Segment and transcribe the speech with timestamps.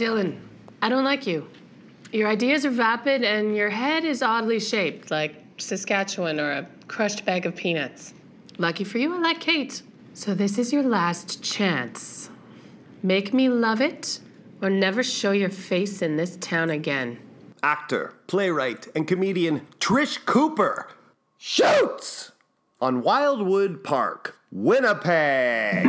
[0.00, 0.40] Dylan,
[0.80, 1.46] I don't like you.
[2.10, 7.26] Your ideas are vapid and your head is oddly shaped, like Saskatchewan or a crushed
[7.26, 8.14] bag of peanuts.
[8.56, 9.82] Lucky for you, I like Kate.
[10.14, 12.30] So this is your last chance.
[13.02, 14.20] Make me love it
[14.62, 17.18] or never show your face in this town again.
[17.62, 20.88] Actor, playwright, and comedian Trish Cooper
[21.36, 22.32] shoots
[22.80, 25.84] on Wildwood Park, Winnipeg.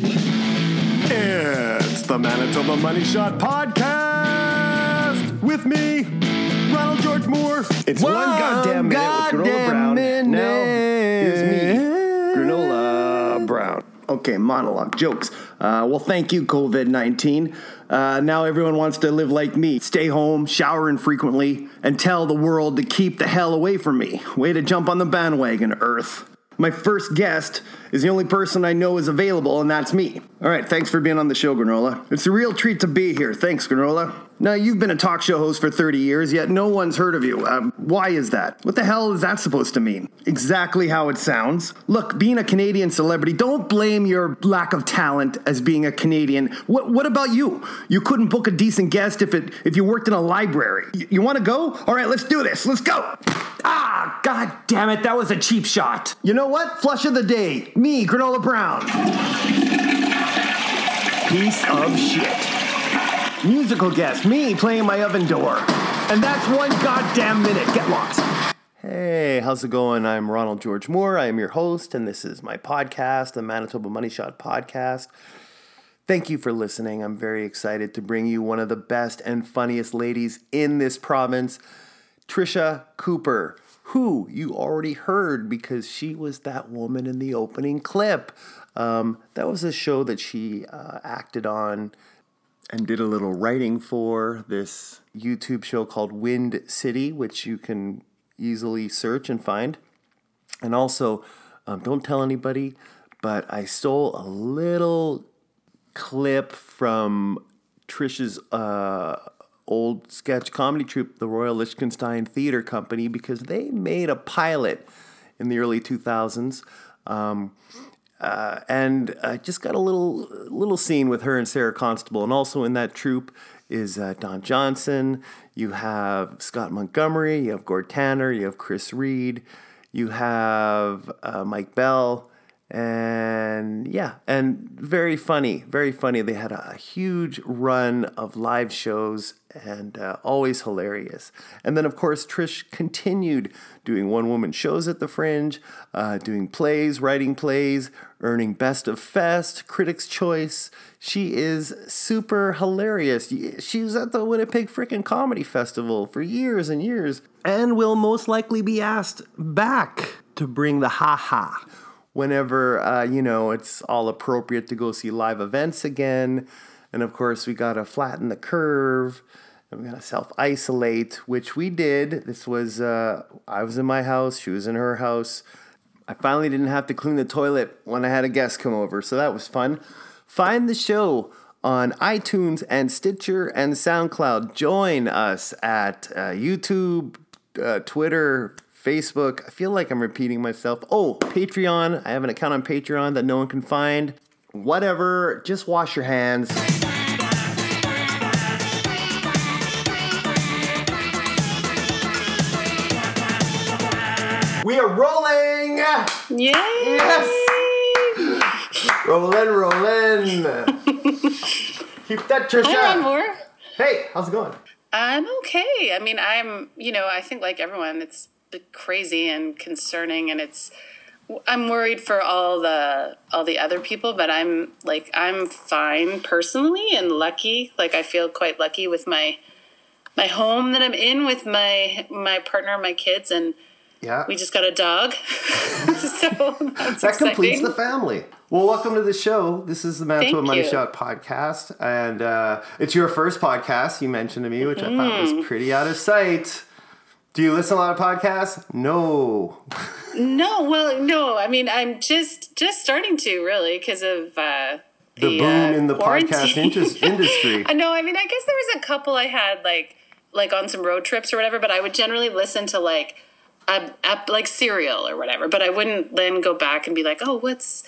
[0.00, 1.78] Manitoba.
[1.80, 6.02] It's the Manitoba Money Shot Podcast with me,
[6.72, 7.64] Ronald George Moore.
[7.86, 9.94] It's one, goddamn minute with Granola Brown.
[10.30, 11.78] Now here's me,
[12.36, 13.82] Granola Brown.
[14.08, 15.30] Okay, monologue jokes.
[15.60, 17.54] Uh, well, thank you, COVID 19.
[17.90, 22.34] Uh, now everyone wants to live like me stay home, shower infrequently, and tell the
[22.34, 24.22] world to keep the hell away from me.
[24.36, 26.28] Way to jump on the bandwagon, Earth.
[26.60, 27.62] My first guest
[27.92, 30.20] is the only person I know is available, and that's me.
[30.42, 32.04] All right, thanks for being on the show, Granola.
[32.10, 33.32] It's a real treat to be here.
[33.32, 34.27] Thanks, Granola.
[34.40, 37.24] Now, you've been a talk show host for 30 years, yet no one's heard of
[37.24, 37.44] you.
[37.46, 38.64] Um, why is that?
[38.64, 40.08] What the hell is that supposed to mean?
[40.26, 41.74] Exactly how it sounds.
[41.88, 46.48] Look, being a Canadian celebrity, don't blame your lack of talent as being a Canadian.
[46.68, 47.66] What, what about you?
[47.88, 50.86] You couldn't book a decent guest if it if you worked in a library.
[50.94, 51.74] You, you want to go?
[51.86, 52.64] All right, let's do this.
[52.64, 53.16] Let's go.
[53.64, 56.14] Ah, god damn it, that was a cheap shot.
[56.22, 56.78] You know what?
[56.78, 57.72] Flush of the day.
[57.74, 58.82] Me, Granola Brown.
[61.28, 62.57] Piece of shit.
[63.44, 65.58] Musical guest, me playing my oven door.
[66.10, 67.72] And that's one goddamn minute.
[67.72, 68.18] Get lost.
[68.82, 70.04] Hey, how's it going?
[70.04, 71.16] I'm Ronald George Moore.
[71.16, 75.06] I am your host, and this is my podcast, the Manitoba Money Shot Podcast.
[76.08, 77.00] Thank you for listening.
[77.04, 80.98] I'm very excited to bring you one of the best and funniest ladies in this
[80.98, 81.60] province,
[82.26, 88.32] Trisha Cooper, who you already heard because she was that woman in the opening clip.
[88.74, 91.92] Um, that was a show that she uh, acted on
[92.70, 98.02] and did a little writing for this YouTube show called Wind City, which you can
[98.38, 99.78] easily search and find.
[100.62, 101.24] And also,
[101.66, 102.74] um, don't tell anybody,
[103.22, 105.24] but I stole a little
[105.94, 107.38] clip from
[107.86, 109.16] Trish's uh,
[109.66, 114.88] old sketch comedy troupe, the Royal Liechtenstein Theater Company, because they made a pilot
[115.38, 116.62] in the early 2000s.
[117.06, 117.52] Um,
[118.20, 122.32] uh, and I just got a little little scene with her and Sarah Constable, and
[122.32, 123.34] also in that troupe
[123.68, 125.22] is uh, Don Johnson.
[125.54, 127.38] You have Scott Montgomery.
[127.38, 128.32] You have Gord Tanner.
[128.32, 129.42] You have Chris Reed.
[129.92, 132.30] You have uh, Mike Bell,
[132.70, 136.20] and yeah, and very funny, very funny.
[136.20, 141.32] They had a huge run of live shows and uh, always hilarious.
[141.64, 143.52] And then, of course, Trish continued
[143.84, 145.60] doing one woman shows at the Fringe,
[145.94, 147.90] uh, doing plays, writing plays,
[148.20, 150.70] earning Best of Fest, Critics' Choice.
[150.98, 153.32] She is super hilarious.
[153.60, 158.28] She was at the Winnipeg Frickin' Comedy Festival for years and years and will most
[158.28, 161.64] likely be asked back to bring the ha ha
[162.12, 166.48] whenever, uh, you know, it's all appropriate to go see live events again.
[166.92, 169.22] And of course, we got to flatten the curve
[169.70, 172.24] I'm gonna self isolate, which we did.
[172.24, 175.42] This was, uh, I was in my house, she was in her house.
[176.08, 179.02] I finally didn't have to clean the toilet when I had a guest come over,
[179.02, 179.78] so that was fun.
[180.26, 181.30] Find the show
[181.62, 184.54] on iTunes and Stitcher and SoundCloud.
[184.54, 187.16] Join us at uh, YouTube,
[187.62, 189.46] uh, Twitter, Facebook.
[189.46, 190.82] I feel like I'm repeating myself.
[190.90, 192.00] Oh, Patreon.
[192.06, 194.14] I have an account on Patreon that no one can find.
[194.52, 196.48] Whatever, just wash your hands.
[204.64, 205.57] We are rolling!
[206.30, 206.52] Yay!
[206.52, 207.28] Yes!
[209.06, 210.24] Rolling, rolling.
[212.06, 212.66] Keep that, Trisha.
[212.66, 213.36] Hi, Ron Moore.
[213.76, 214.54] Hey, how's it going?
[214.92, 215.92] I'm okay.
[215.94, 218.28] I mean, I'm, you know, I think like everyone, it's
[218.72, 220.70] crazy and concerning, and it's.
[221.46, 226.88] I'm worried for all the all the other people, but I'm like I'm fine personally
[226.94, 227.72] and lucky.
[227.76, 229.38] Like I feel quite lucky with my
[230.16, 233.52] my home that I'm in with my my partner, my kids, and
[234.00, 234.24] Yeah.
[234.28, 235.12] we just got a dog.
[235.96, 238.24] so that's that completes the family.
[238.50, 239.62] Well, welcome to the show.
[239.66, 240.68] This is the Thank Money you.
[240.68, 244.00] Shot podcast, and uh, it's your first podcast.
[244.00, 245.36] You mentioned to me, which I thought Mm.
[245.36, 246.64] was pretty out of sight.
[247.34, 248.64] Do you listen to a lot of podcasts?
[248.72, 249.58] No.
[250.14, 251.36] No, well, no.
[251.38, 254.78] I mean, I'm just just starting to really because of uh,
[255.14, 256.96] The boom uh, in the podcast quarantine.
[257.02, 257.64] industry.
[257.68, 257.92] I know.
[257.92, 259.94] I mean, I guess there was a couple I had like
[260.32, 263.14] like on some road trips or whatever, but I would generally listen to like
[263.68, 265.46] a, a, like Serial or whatever.
[265.48, 267.84] But I wouldn't then go back and be like, oh, what's.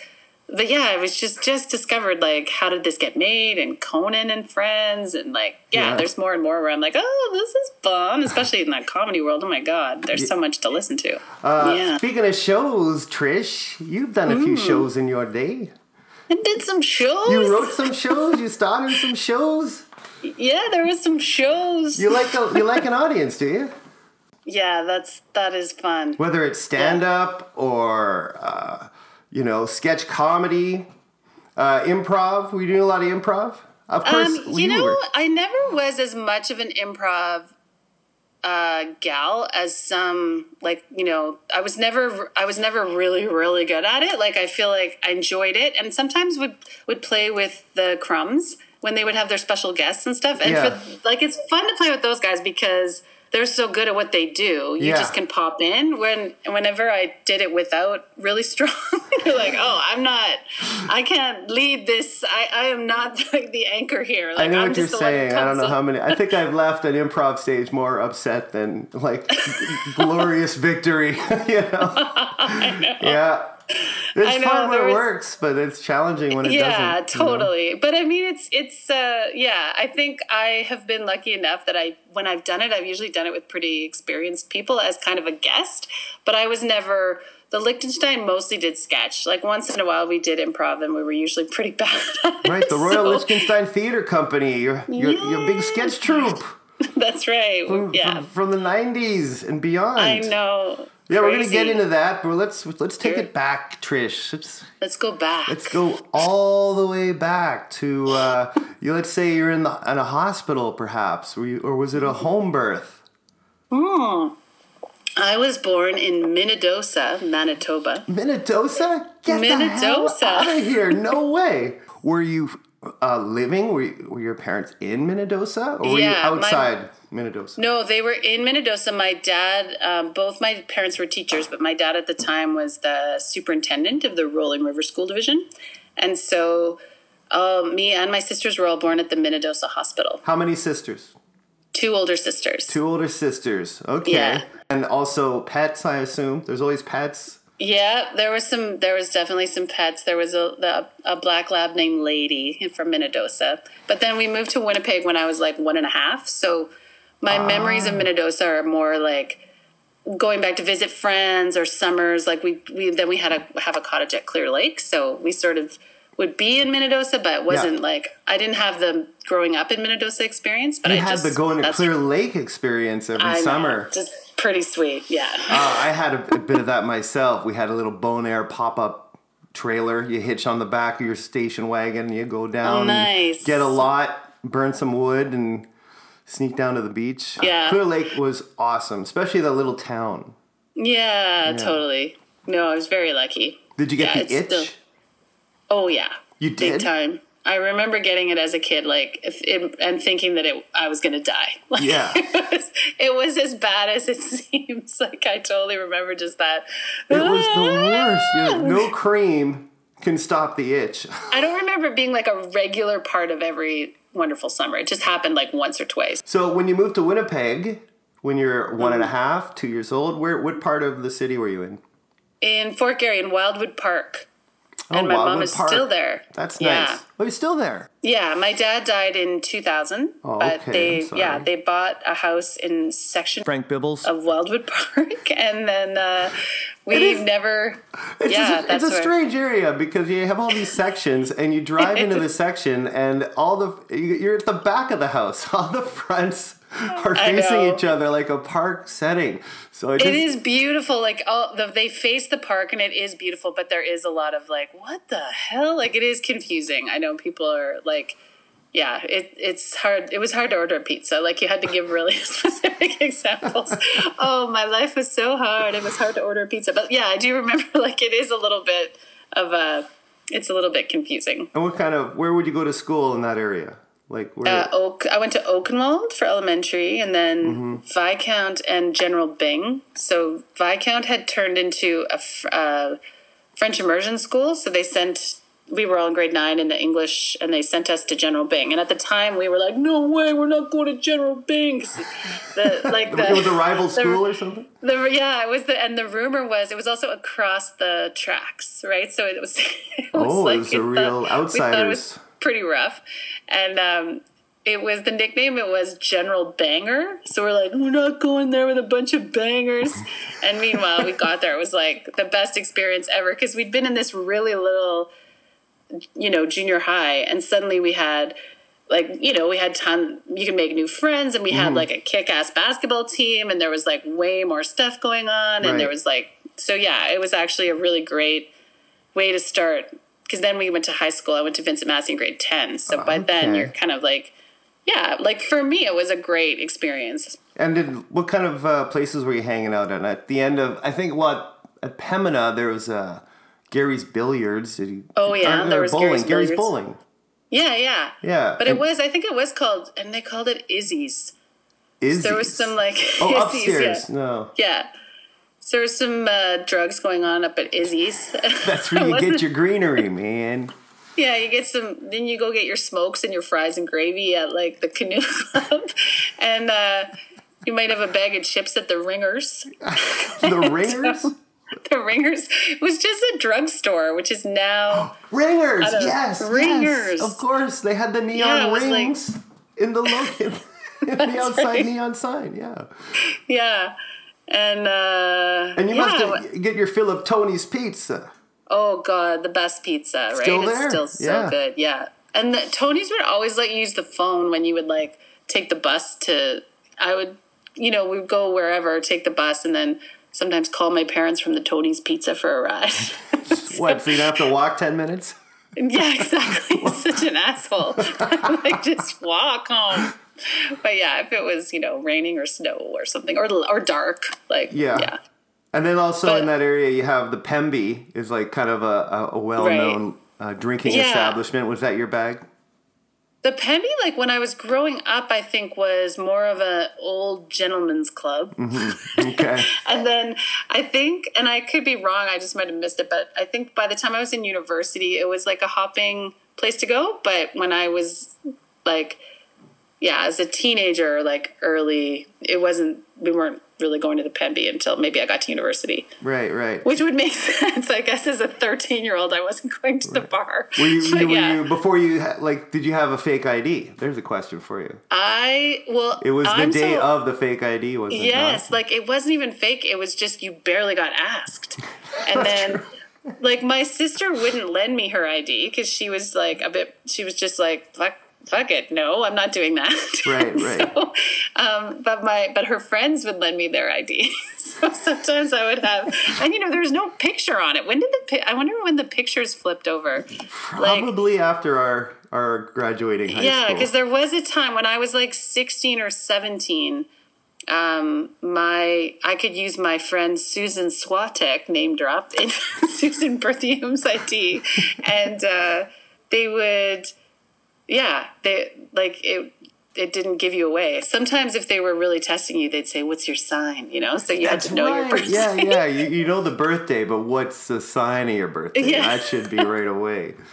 [0.53, 4.31] But yeah, I was just just discovered like how did this get made and Conan
[4.31, 5.97] and Friends and like yeah, Yeah.
[5.97, 9.21] there's more and more where I'm like oh this is fun, especially in that comedy
[9.21, 9.45] world.
[9.45, 11.21] Oh my god, there's so much to listen to.
[11.45, 14.43] Uh, yeah, Speaking of shows, Trish, you've done a Mm.
[14.45, 15.71] few shows in your day.
[16.29, 17.31] I did some shows.
[17.31, 18.41] You wrote some shows.
[18.41, 19.85] You started some shows.
[20.37, 22.01] yeah, there was some shows.
[22.01, 23.71] You like a, you like an audience, do you?
[24.51, 26.15] Yeah, that's that is fun.
[26.15, 28.89] Whether it's stand up or uh,
[29.31, 30.87] you know sketch comedy,
[31.57, 32.53] uh, improv.
[32.53, 33.57] You doing a lot of improv?
[33.89, 34.97] Of course, Um, you know, were.
[35.15, 37.45] I never was as much of an improv
[38.43, 41.39] uh, gal as some like you know.
[41.55, 44.19] I was never I was never really really good at it.
[44.19, 46.57] Like I feel like I enjoyed it, and sometimes would
[46.87, 50.41] would play with the Crumbs when they would have their special guests and stuff.
[50.41, 50.79] And Yeah.
[50.79, 53.03] for like it's fun to play with those guys because.
[53.33, 54.77] They're so good at what they do.
[54.79, 54.97] You Yeah.
[54.97, 55.99] just can pop in.
[55.99, 58.71] When whenever I did it without really strong,
[59.25, 60.37] you're like, oh, I'm not.
[60.89, 62.25] I can't lead this.
[62.29, 64.31] I, I am not like the anchor here.
[64.33, 65.33] Like, I know I'm what you're just the one who saying.
[65.35, 66.01] I don't know how many.
[66.01, 69.31] I think I've left an improv stage more upset than like
[69.95, 71.11] glorious victory.
[71.49, 71.93] you know?
[73.01, 73.45] Yeah.
[74.17, 77.15] It's know, fun when it was- works, but it's challenging when it yeah, doesn't.
[77.21, 77.37] you know?
[77.39, 77.75] totally.
[77.75, 79.73] But I mean, it's it's uh, yeah.
[79.77, 83.11] I think I have been lucky enough that I when I've done it, I've usually
[83.11, 85.87] done it with pretty experienced people as kind of a guest.
[86.25, 87.21] But I was never.
[87.51, 89.27] The Liechtenstein mostly did sketch.
[89.27, 92.01] Like once in a while, we did improv, and we were usually pretty bad.
[92.25, 92.49] at it.
[92.49, 96.43] Right, the Royal So, Liechtenstein Theater Company, your your, your big sketch troupe
[96.97, 97.67] That's right.
[97.69, 99.99] from, yeah, from, from the '90s and beyond.
[100.01, 100.89] I know.
[101.11, 103.25] Yeah, we're gonna get into that, but let's let's take Sure.
[103.25, 104.33] it back, Trish.
[104.33, 105.49] Let's Let's go back.
[105.49, 108.95] let's go all the way back to uh, you.
[108.95, 112.13] Let's say you're in the in a hospital, perhaps, were you, or was it a
[112.13, 113.03] home birth?
[115.17, 118.05] I was born in Minnedosa, Manitoba.
[118.09, 119.07] Minnedosa?
[119.23, 120.23] Get the hell Minnedosa.
[120.23, 120.91] out of here!
[120.93, 121.79] No way.
[122.03, 122.49] Were you
[123.03, 123.73] uh, living?
[123.73, 127.59] Were, you, were your parents in Minnedosa, or were you Yeah, my- outside Minnedosa?
[127.59, 128.97] No, they were in Minnedosa.
[128.97, 132.79] My dad, um, both my parents were teachers, but my dad at the time was
[132.79, 135.49] the superintendent of the Rolling River School Division.
[135.97, 136.79] And so
[137.31, 140.21] um, me and my sisters were all born at the Minnedosa Hospital.
[140.25, 141.15] How many sisters?
[141.73, 142.67] Two older sisters.
[142.67, 143.83] Two older sisters.
[143.87, 144.13] Okay.
[144.13, 144.45] Yeah.
[144.69, 146.43] And also pets, I assume.
[146.45, 147.39] There's always pets.
[147.61, 148.79] Yeah, there was some.
[148.79, 150.05] There was definitely some pets.
[150.05, 153.61] There was a the, a black lab named Lady from Minnedosa.
[153.87, 156.27] But then we moved to Winnipeg when I was like one and a half.
[156.27, 156.71] So
[157.21, 159.39] my memories of Minnedosa are more like
[160.17, 162.27] going back to visit friends or summers.
[162.27, 165.33] Like we, we then we had a have a cottage at Clear Lake, so we
[165.33, 165.79] sort of
[166.17, 167.81] would be in Minnedosa, but it wasn't Yeah.
[167.81, 170.79] like I didn't have the growing up in Minnedosa experience.
[170.79, 173.91] But You I had just the going to Clear Lake experience every I know, summer.
[173.93, 175.11] just pretty sweet.
[175.11, 175.29] Yeah.
[175.49, 177.45] Uh, I had a, a bit of that myself.
[177.45, 179.19] We had a little Bonair pop up
[179.53, 180.09] trailer.
[180.09, 182.13] You hitch on the back of your station wagon.
[182.13, 183.43] You go down, Oh, nice.
[183.45, 185.67] get a lot, burn some wood, and
[186.31, 187.39] sneak down to the beach.
[187.43, 187.69] Yeah.
[187.71, 190.35] Clear Lake was awesome, especially the little town.
[190.75, 192.17] Yeah, totally.
[192.47, 193.59] No, I was very lucky.
[193.77, 194.45] Did you get Yeah, the itch?
[194.47, 194.67] still-
[195.69, 196.73] Oh yeah, You did.
[196.75, 197.21] big time.
[197.45, 200.89] I remember getting it as a kid, like, if it, and thinking that it, I
[200.89, 201.53] was gonna die.
[201.71, 202.13] Like, Yeah.
[202.17, 205.01] it was, it was as bad as it seems.
[205.01, 206.65] Like, I totally remember just that.
[207.09, 208.11] It was the ah!
[208.45, 208.63] worst.
[208.63, 211.07] You're no cream can stop the itch.
[211.33, 214.77] I don't remember being like a regular part of every wonderful summer.
[214.79, 216.23] It just happened like once or twice.
[216.25, 217.81] So when you moved to Winnipeg,
[218.23, 218.95] when you're one Mm-hmm.
[218.95, 221.79] and a half, two years old, where what part of the city were you in?
[222.41, 224.29] In Fort Garry, in Wildwood Park.
[224.91, 225.69] And my mom Oh, is Park.
[225.69, 226.23] still there.
[226.35, 226.85] That's Yeah.
[226.85, 226.99] nice.
[227.19, 227.89] Oh, you're still there.
[228.03, 231.21] Yeah, my dad died in 2000, Oh, but okay, they I'm sorry.
[231.21, 234.05] yeah they bought a house in section Frank Bibbles.
[234.07, 236.31] of Wildwood Park, and then uh,
[236.87, 237.77] we've is- never.
[238.21, 241.31] It's, yeah, a, it's that's a where- strange area because you have all these sections
[241.31, 245.09] and you drive into the section and all the you're at the back of the
[245.09, 245.53] house.
[245.53, 246.57] All the fronts
[247.05, 249.41] are facing each other like a park setting.
[249.73, 251.01] So it, It just, is beautiful.
[251.01, 253.53] Like all the, they face the park, and it is beautiful.
[253.55, 255.77] But there is a lot of like, what the hell?
[255.77, 256.89] Like it is confusing.
[256.91, 258.17] I know people are like.
[258.73, 260.13] Yeah, it, it's hard.
[260.13, 261.21] It was hard to order a pizza.
[261.21, 263.75] Like you had to give really specific examples.
[264.17, 265.75] oh, my life was so hard.
[265.75, 266.73] It was hard to order a pizza.
[266.73, 267.65] But yeah, I do remember.
[267.75, 268.97] Like it is a little bit
[269.33, 269.89] of a.
[270.31, 271.51] It's a little bit confusing.
[271.53, 273.77] And what kind of where would you go to school in that area?
[274.11, 274.65] Like where?
[274.65, 275.07] Uh, Oak.
[275.07, 277.77] I went to Oakenwald for elementary, and then Mm-hmm.
[277.87, 279.81] Viscount and General Byng.
[279.95, 282.19] So Viscount had turned into a
[282.55, 282.97] uh,
[283.57, 285.37] French immersion school, so they sent
[285.71, 288.45] we were all in grade nine in the English, and they sent us to General
[288.45, 288.73] Byng.
[288.73, 291.85] And at the time, we were like, "No way, we're not going to General Byng."
[292.57, 294.67] The like the it was a rival the- school or something.
[294.81, 298.85] the, yeah, it was the and the rumor was it was also across the tracks,
[298.85, 299.13] right?
[299.13, 299.57] So it was.
[299.99, 302.19] It was Oh, it was a real thought outsiders.
[302.41, 303.03] Pretty rough,
[303.49, 304.21] and um,
[304.65, 305.59] it was the nickname.
[305.59, 307.21] It was General Banger.
[307.25, 309.93] So we're like, we're not going there with a bunch of bangers.
[310.45, 311.55] and meanwhile, we got there.
[311.55, 315.11] It was like the best experience ever because we'd been in this really little,
[316.15, 318.35] you know, junior high, and suddenly we had
[318.91, 321.93] like you know we had ton you can make new friends and we had like
[321.93, 325.89] a kick-ass basketball team and there was like way more stuff going on and there
[325.89, 328.51] was like so yeah it was actually a really great
[329.15, 329.97] way to start
[330.31, 332.79] because then we went to high school i went to vincent massey in grade 10
[332.79, 334.33] so by then you're kind of like
[334.87, 338.85] yeah like for me it was a great experience And did, what kind of uh,
[338.87, 340.03] places were you hanging out at?
[340.05, 341.37] At the end of, I think, what
[341.83, 343.21] at Pembina there was uh,
[343.71, 344.77] Gary's Billiards.
[344.77, 345.03] Did he?
[345.15, 346.09] Oh, yeah, there was bowling.
[346.09, 346.95] Gary's Gary's bowling.
[347.51, 350.65] yeah yeah Yeah, but it was i think it was called and they called it
[350.71, 351.33] izzy's
[352.01, 352.23] Izzy's.
[352.23, 354.09] there was some like oh Izzy's, upstairs.
[354.09, 354.15] yeah.
[354.17, 354.87] No, yeah
[355.71, 358.33] so there was some uh, drugs going on up at izzy's
[358.67, 360.73] that's where you get your greenery, man.
[361.17, 362.11] Yeah, you get some.
[362.11, 365.21] Then you go get your smokes and your fries and gravy at like the canoe
[365.53, 365.83] club,
[366.41, 367.05] and uh,
[367.65, 369.65] you might have a bag of chips at the Ringers.
[370.41, 371.23] The ringers,
[371.89, 372.49] The Ringers
[372.81, 375.87] was just a drugstore, which is now ringers.
[375.95, 376.01] I.
[376.01, 377.21] Yes, Ringers.
[377.21, 379.39] Yes, of course, they had the neon Yeah, it was like- rings
[379.77, 380.57] in the logo.
[381.07, 381.87] in the outside right.
[381.87, 382.87] neon sign, yeah.
[383.47, 383.95] yeah,
[384.51, 388.31] and uh, And you yeah, must get your fill of Tony's Pizza.
[388.71, 390.37] oh god, the best pizza, right?
[390.43, 390.91] Still It's there?
[390.91, 391.51] still so Yeah.
[391.51, 392.09] good, yeah.
[392.35, 395.69] And the, Tony's would always let you use the phone when you would like take
[395.69, 396.63] the bus to.
[396.99, 397.37] I would,
[397.75, 399.99] you know, we'd go wherever, take the bus, and then
[400.31, 402.93] sometimes call my parents from the Tony's Pizza for a ride.
[403.79, 404.03] What?
[404.03, 405.35] So you don't have to walk ten minutes?
[405.77, 406.87] yeah, exactly.
[406.93, 407.95] Such an asshole.
[408.65, 410.13] like just walk home.
[410.83, 414.37] But yeah, if it was you know raining or snow or something or or dark,
[414.49, 414.99] like Yeah.
[415.01, 415.19] yeah.
[415.73, 418.83] And then also But- in that area, you have the Pemby is like kind of
[418.83, 421.07] a, a, well-known uh, drinking Yeah.
[421.07, 421.69] establishment.
[421.69, 422.41] Was that your bag?
[423.43, 427.49] The Pemby, like when I was growing up, I think was more of a old
[427.51, 428.55] gentleman's club.
[429.19, 429.63] Okay.
[429.89, 430.35] And then
[430.69, 433.45] I think, and I could be wrong, I just might have missed it, but I
[433.47, 436.87] think by the time I was in university, it was like a hopping place to
[436.87, 437.19] go.
[437.25, 438.37] But when I was
[438.85, 439.19] like,
[440.01, 444.69] yeah, as a teenager, like early, it wasn't, we weren't really going to the Pemby
[444.69, 446.85] until maybe I got to university, right, right.
[446.85, 447.89] which would make sense.
[447.91, 450.69] I guess as a 13 year old, I wasn't going to the bar.
[450.79, 452.71] Were you, But were yeah, you before you ha- like?
[452.73, 453.93] Did you have a fake ID?
[453.99, 454.99] There's a question for you.
[455.11, 458.71] I, well, It was the I'm day so- of the fake ID, was it Yes,
[458.71, 458.77] not?
[458.77, 459.85] like it wasn't even fake.
[459.85, 461.79] It was just you barely got asked.
[462.29, 462.83] And then
[463.41, 467.23] like my sister wouldn't lend me her ID cuz she was like a bit she
[467.23, 468.15] was just like fuck
[468.47, 468.91] fuck it.
[468.91, 469.93] No, I'm not doing that.
[470.27, 470.93] Right, right.
[470.95, 471.13] so,
[471.57, 474.33] um but my but her friends would lend me their ID.
[474.59, 477.87] so sometimes I would have and you know there's no picture on it.
[477.87, 480.27] When did the I wonder when the pictures flipped over.
[480.79, 483.45] Like Probably after our our graduating high school.
[483.45, 487.07] yeah, because there was a time when I was like 16 or 17.
[487.69, 492.51] Um, my I could use my friend Susan Swatek name drop in
[492.89, 494.63] Susan Berthium's ID,
[495.05, 495.85] and uh,
[496.31, 497.07] they would,
[497.91, 499.53] yeah, they like it.
[499.97, 501.01] It didn't give you away.
[501.01, 504.33] Sometimes, if they were really testing you, they'd say, "What's your sign?" You know, so
[504.33, 505.33] you That's had to know your birthday.
[505.33, 505.85] Yeah, yeah.
[505.85, 508.89] You, you know the birthday, but what's the sign of your birthday?
[508.93, 509.17] Yeah.
[509.17, 510.35] That should be right away.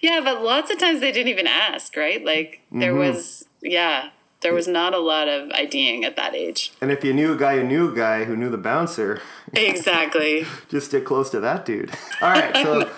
[0.00, 2.24] Yeah, but lots of times they didn't even ask, right?
[2.24, 2.98] Like there Mm-hmm.
[3.14, 4.10] was, yeah,
[4.40, 6.72] there was not a lot of IDing at that age.
[6.80, 9.20] And if you knew a guy who knew a guy who knew the bouncer,
[9.52, 10.44] Exactly.
[10.68, 11.90] just stick close to that dude.
[12.20, 12.90] All right, so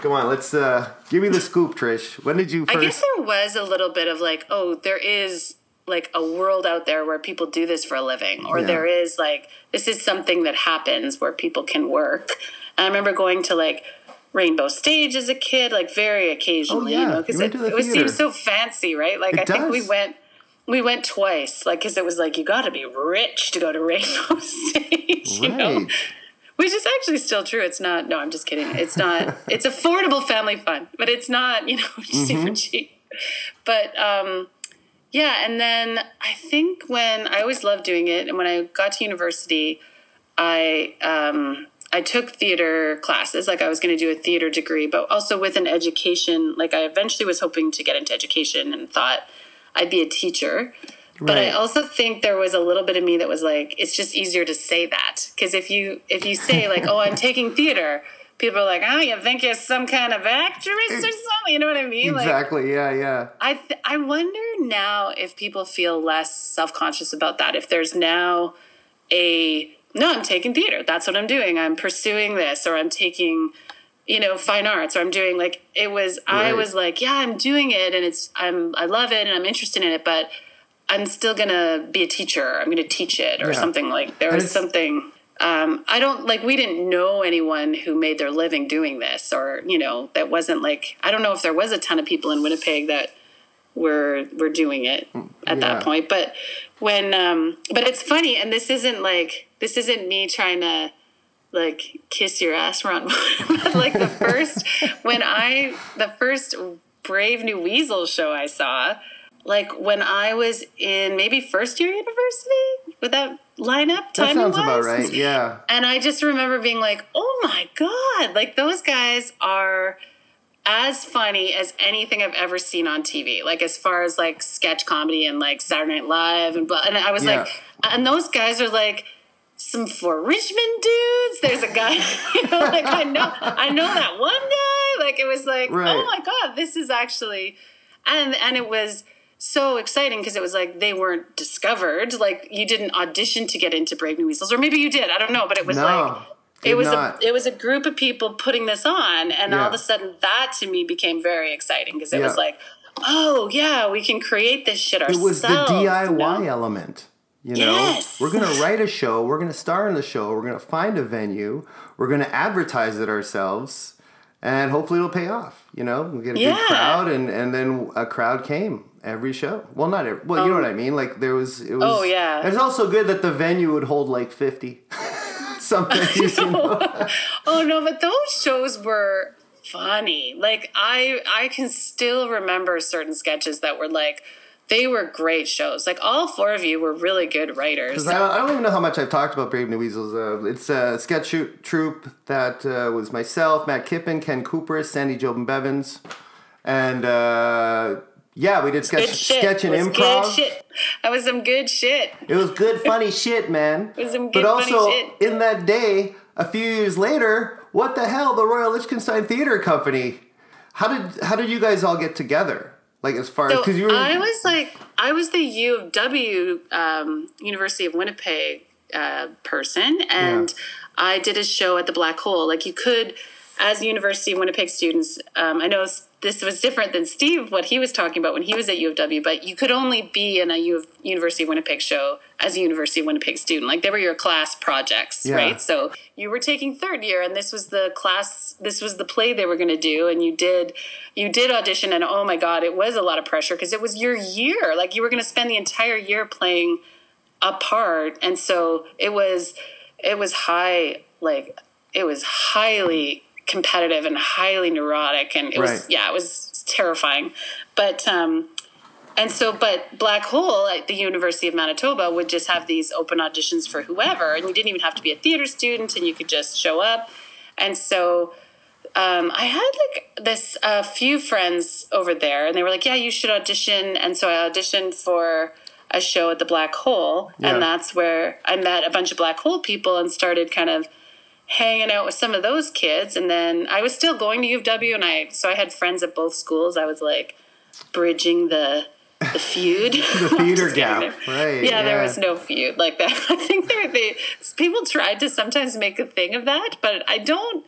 [0.00, 2.22] come on, let's uh give me the scoop, Trish.
[2.24, 2.78] When did you first?
[2.78, 5.54] I guess there was a little bit of like, oh, there is
[5.86, 8.66] like a world out there where people do this for a living, or Yeah.
[8.66, 12.30] there is like this is something that happens where people can work.
[12.76, 13.84] And I remember going to like
[14.32, 17.04] Rainbow Stage as a kid, like very occasionally, Oh, yeah.
[17.06, 18.06] you know, because it, it would theater.
[18.06, 19.18] seem so fancy, right?
[19.18, 20.16] Like It I think we went.
[20.66, 23.72] We went twice, like, because it was like you got to be rich to go
[23.72, 25.86] to Rainbow Stage, you know.
[26.58, 27.60] Which is actually still true.
[27.60, 28.08] It's not.
[28.08, 28.66] No, I'm just kidding.
[28.74, 29.36] It's not.
[29.48, 31.68] it's affordable family fun, but it's not.
[31.68, 32.90] You know, super cheap.
[33.64, 34.48] But um,
[35.12, 38.90] yeah, and then I think when I always loved doing it, and when I got
[38.92, 39.80] to university,
[40.36, 43.46] I um, I took theater classes.
[43.46, 46.56] Like I was going to do a theater degree, but also with an education.
[46.56, 49.20] Like I eventually was hoping to get into education and thought
[49.76, 50.74] I'd be a teacher.
[51.20, 53.94] But I also think there was a little bit of me that was like, it's
[53.96, 57.54] just easier to say that because if you if you say like, oh, I'm taking
[57.54, 58.02] theater,
[58.38, 61.12] people are like, oh, you think you're some kind of actress or something?
[61.48, 62.14] You know what I mean?
[62.14, 62.72] Like, Exactly.
[62.72, 62.92] Yeah.
[62.92, 63.28] Yeah.
[63.40, 67.56] I th- I wonder now if people feel less self conscious about that.
[67.56, 68.54] If there's now
[69.10, 70.82] a no, I'm taking theater.
[70.86, 71.58] That's what I'm doing.
[71.58, 73.50] I'm pursuing this, or I'm taking
[74.06, 76.18] you know fine arts, or I'm doing like it was.
[76.26, 79.44] I was like, yeah, I'm doing it, and it's I'm I love it, and I'm
[79.44, 80.30] interested in it, but
[80.88, 82.58] I'm still gonna be a teacher.
[82.60, 83.60] I'm gonna teach it, or Yeah.
[83.60, 85.12] something like there was something.
[85.40, 89.62] Um, I don't like we didn't know anyone who made their living doing this, or
[89.66, 92.30] you know that wasn't like I don't know if there was a ton of people
[92.30, 93.10] in Winnipeg that
[93.74, 95.08] were were doing it
[95.46, 95.74] at yeah.
[95.74, 96.08] that point.
[96.08, 96.34] But
[96.78, 100.90] when um, but it's funny, and this isn't like this isn't me trying to
[101.52, 103.06] like kiss your ass, Ron.
[103.74, 104.66] like the first
[105.02, 106.54] when I the first
[107.02, 108.96] Brave New Weasel show I saw,
[109.48, 114.14] like when I was in maybe first year university, with that line up?
[114.14, 115.12] That sounds about right.
[115.12, 115.58] Yeah.
[115.68, 119.98] And I just remember being like, oh my God, like those guys are
[120.66, 123.42] as funny as anything I've ever seen on TV.
[123.42, 126.82] Like as far as like sketch comedy and like Saturday Night Live and blah.
[126.86, 127.40] And I was Yeah.
[127.40, 129.04] like, and those guys are like
[129.56, 131.40] some Fort Richmond dudes.
[131.40, 131.94] There's a guy,
[132.34, 135.04] you know, like I know, I know that one guy.
[135.04, 135.96] Like it was like, oh Right.
[135.96, 137.56] oh my God, this is actually,
[138.06, 139.04] and and it was
[139.38, 142.12] so exciting because it was like they weren't discovered.
[142.14, 145.10] Like you didn't audition to get into Brave New Weasels, or maybe you did.
[145.10, 145.84] I don't know, but it was No.
[145.84, 146.22] like
[146.64, 147.22] it was not.
[147.22, 150.14] a it was a group of people putting this on, and all of a sudden
[150.20, 152.58] that to me became very exciting because it was like,
[153.06, 155.20] oh yeah, we can create this shit ourselves.
[155.20, 156.50] It was the DIY you know?
[156.50, 157.06] element.
[157.44, 158.20] You know, Yes.
[158.20, 159.22] we're gonna write a show.
[159.24, 160.30] We're gonna star in the show.
[160.32, 161.64] We're gonna find a venue.
[161.96, 163.94] We're gonna advertise it ourselves,
[164.42, 165.64] and hopefully it'll pay off.
[165.74, 166.56] You know, we get a Yeah.
[166.56, 169.66] good crowd, and and then a crowd came every show.
[169.74, 170.20] Well, not every.
[170.24, 170.94] Well, you know Um, what I mean.
[170.96, 171.60] Like there was.
[171.60, 171.84] It was.
[171.84, 172.46] Oh, yeah.
[172.46, 174.82] It's also good that the venue would hold like fifty.
[175.60, 176.78] Some venues, you know.
[177.46, 180.34] Oh no, but those shows were funny.
[180.36, 184.22] Like I I can still remember certain sketches that were like
[184.68, 185.86] they were great shows.
[185.86, 188.06] Like all four of you were really good writers.
[188.06, 190.14] I don't, I don't even know how much I've talked about Brave New Weasels.
[190.14, 195.16] Uh, it's a sketch shoot troupe that uh, was myself, Matt Kippen, Ken Cooper, Sandy
[195.18, 196.00] Jobin Bevans,
[196.64, 197.96] and uh,
[198.38, 200.22] yeah, we did sketch, sketch and improv.
[200.22, 200.66] Good shit.
[201.02, 202.12] That was some good shit.
[202.28, 203.92] It was good, funny shit, man.
[203.96, 205.12] It was some but good, funny also shit.
[205.20, 208.36] in that day, a few years later, what the hell?
[208.36, 210.20] The Royal Liechtenstein Theater Company.
[210.74, 212.72] How did how did you guys all get together?
[213.02, 215.92] Like as far So because you were I was like, I was the U of
[215.92, 220.54] W, um, University of Winnipeg uh, person, and
[220.96, 222.46] I did a show at the Black Hole.
[222.46, 223.14] Like you could,
[223.58, 225.84] as University of Winnipeg students, um, I know
[226.20, 228.90] this was different than Steve what he was talking about when he was at U
[228.90, 232.18] of W, but you could only be in a U of University of Winnipeg show
[232.40, 233.68] as a University of Winnipeg student.
[233.68, 235.36] Like they were your class projects, Yeah.
[235.36, 235.60] right?
[235.60, 238.56] So you were taking third year, and this was the class.
[238.60, 240.72] This was the play they were going to do, and you did,
[241.14, 243.80] you did audition, and oh my god, it was a lot of pressure because it
[243.80, 244.74] was your year.
[244.76, 246.80] Like you were going to spend the entire year playing
[247.40, 249.54] a part, and so it was,
[250.02, 251.56] it was high, like
[251.94, 255.70] it was highly competitive and highly neurotic, and it Right.
[255.70, 257.32] was yeah, it was terrifying,
[257.74, 258.48] but um.
[259.16, 263.18] And so, but Black Hole at the University of Manitoba would just have these open
[263.18, 266.14] auditions for whoever, and you didn't even have to be a theater student, and you
[266.14, 267.10] could just show up.
[267.64, 268.32] And so,
[268.94, 272.94] um, I had like this a few friends over there, and they were like, "Yeah,
[272.94, 275.52] you should audition." And so I auditioned for
[275.90, 277.54] a show at the Black Hole, Yeah.
[277.54, 280.86] and that's where I met a bunch of Black Hole people and started kind of
[281.48, 283.16] hanging out with some of those kids.
[283.16, 285.72] And then I was still going to U of W, and I so I had
[285.72, 286.76] friends at both schools.
[286.76, 287.36] I was like
[287.92, 288.86] bridging the
[289.20, 289.92] the feud.
[290.20, 291.64] the theater gap, right?
[291.64, 293.12] Yeah, there was no feud like that.
[293.30, 294.16] I think there they
[294.56, 297.64] people tried to sometimes make a thing of that, but I don't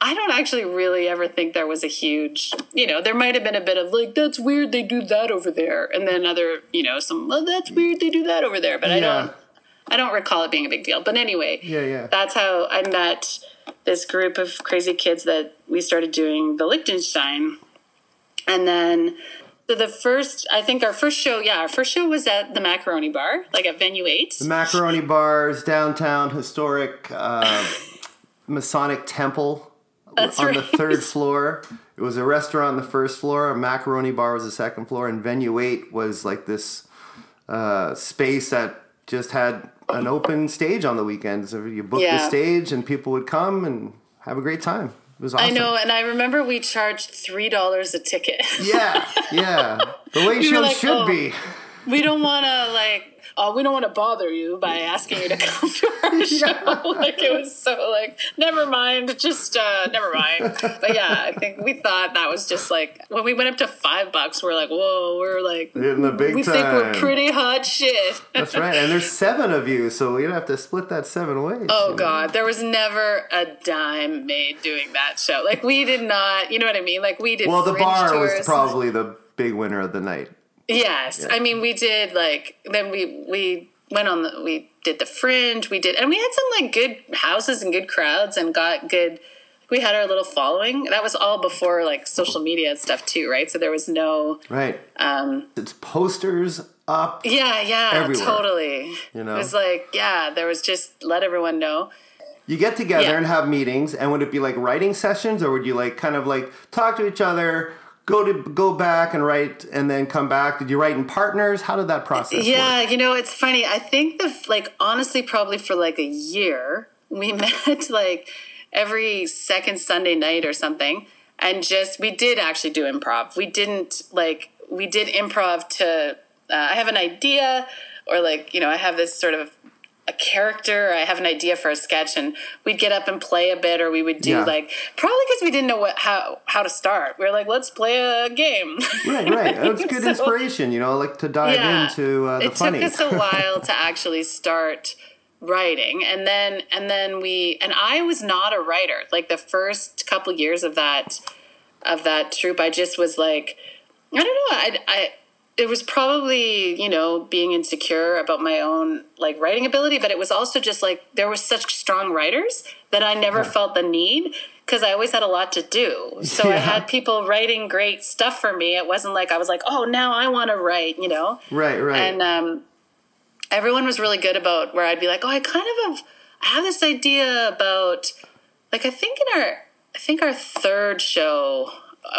[0.00, 3.44] I don't actually really ever think there was a huge, you know, there might have
[3.44, 6.62] been a bit of like that's weird they do that over there and then other,
[6.72, 9.32] you know, some oh, that's weird they do that over there, but I don't
[9.90, 11.02] I don't recall it being a big deal.
[11.02, 12.06] But anyway, Yeah, yeah.
[12.06, 13.38] That's how I met
[13.84, 17.58] this group of crazy kids that we started doing the Liechtenstein.
[18.46, 19.16] And then
[19.68, 22.60] so the first I think our first show, yeah, our first show was at the
[22.60, 24.36] Macaroni Bar, like at Venue 8.
[24.38, 27.66] The macaroni bars, downtown, historic uh,
[28.46, 29.72] Masonic temple
[30.16, 31.62] That's on the third floor.
[31.96, 33.50] It was a restaurant on the first floor.
[33.50, 36.86] A macaroni bar was the second floor, and venue eight was like this
[37.48, 41.52] uh, space that just had an open stage on the weekends.
[41.52, 44.92] You booked the stage, and people would come and have a great time.
[45.18, 45.46] It was awesome.
[45.46, 48.44] I know, and I remember we charged three dollars a ticket.
[48.62, 49.78] Yeah, yeah.
[50.12, 51.06] The way We shows like, should oh.
[51.06, 51.32] be.
[51.86, 55.28] we don't want to like oh, we don't want to bother you by asking you
[55.28, 56.92] to come to our show.
[56.98, 60.56] like it was so like, never mind, just uh, never mind.
[60.60, 63.68] But yeah, I think we thought that was just like when we went up to
[63.68, 67.66] five bucks, we're like, whoa, we're like In the big we think we're pretty hot
[67.66, 68.20] shit.
[68.34, 68.74] That's right.
[68.74, 71.66] And there's seven of you, so we'd have to split that seven ways.
[71.68, 75.42] Oh god, there was never a dime made doing that show.
[75.44, 77.02] Like we did not, you know what I mean?
[77.02, 77.48] Like we did.
[77.48, 78.38] Well, the bar tours.
[78.38, 80.30] was probably the big winner of the night.
[80.68, 85.06] Yes, I mean we did like then we we went on the we did the
[85.06, 88.88] fringe we did and we had some like good houses and good crowds and got
[88.88, 89.20] good.
[89.70, 90.84] We had our little following.
[90.84, 93.50] That was all before like social media and stuff too, right?
[93.50, 94.40] So there was no.
[94.48, 94.78] Right.
[94.96, 97.22] um It's posters up.
[97.24, 98.94] Yeah, yeah, Everywhere, totally.
[99.14, 99.34] you know?
[99.34, 101.90] it was like yeah, there was just let everyone know.
[102.46, 103.16] You get together Yeah.
[103.16, 106.14] and have meetings, and would it be like writing sessions, or would you like kind
[106.14, 107.72] of like talk to each other,
[108.06, 110.58] go to go back and write, and then come back?
[110.58, 111.62] Did you write in partners?
[111.62, 112.90] How did that process Yeah, work?
[112.90, 113.64] you know, it's funny.
[113.64, 117.32] I think the like honestly, probably for like a year, we
[117.66, 118.28] met like
[118.72, 121.06] every second Sunday night or something,
[121.38, 123.36] and just we did actually do improv.
[123.36, 126.16] We didn't like we did improv to.
[126.50, 127.66] Uh, I have an idea,
[128.06, 129.52] or like you know, I have this sort of
[130.06, 130.90] a character.
[130.90, 133.56] Or I have an idea for a sketch, and we'd get up and play a
[133.56, 134.44] bit, or we would do Yeah.
[134.44, 137.16] like probably because we didn't know what how how to start.
[137.18, 138.78] we are like, let's play a game.
[139.06, 139.56] Right, right.
[139.56, 142.50] It's good So- inspiration, you know, like to dive into uh, the funny.
[142.50, 142.80] it funny.
[142.80, 144.94] took us a while to actually start
[145.40, 150.06] writing and then and then we and i was not a writer like the first
[150.06, 151.20] couple years of that
[151.82, 153.58] of that troupe i just was like
[154.14, 155.08] i don't know i i
[155.56, 160.18] it was probably you know being insecure about my own like writing ability but it
[160.18, 164.34] was also just like there were such strong writers that i never felt the need
[164.66, 166.18] because i always had a lot to do.
[166.22, 168.76] So i had people writing great stuff for me.
[168.76, 171.40] It wasn't like i was like oh now i want to write you know?
[171.50, 172.00] Right, right.
[172.00, 172.64] and um,
[173.54, 176.06] everyone was really good about where I'd be like, oh, I kind of have,
[176.42, 178.12] I have this idea about,
[178.72, 179.64] like, I think in our,
[179.94, 181.70] I think our third show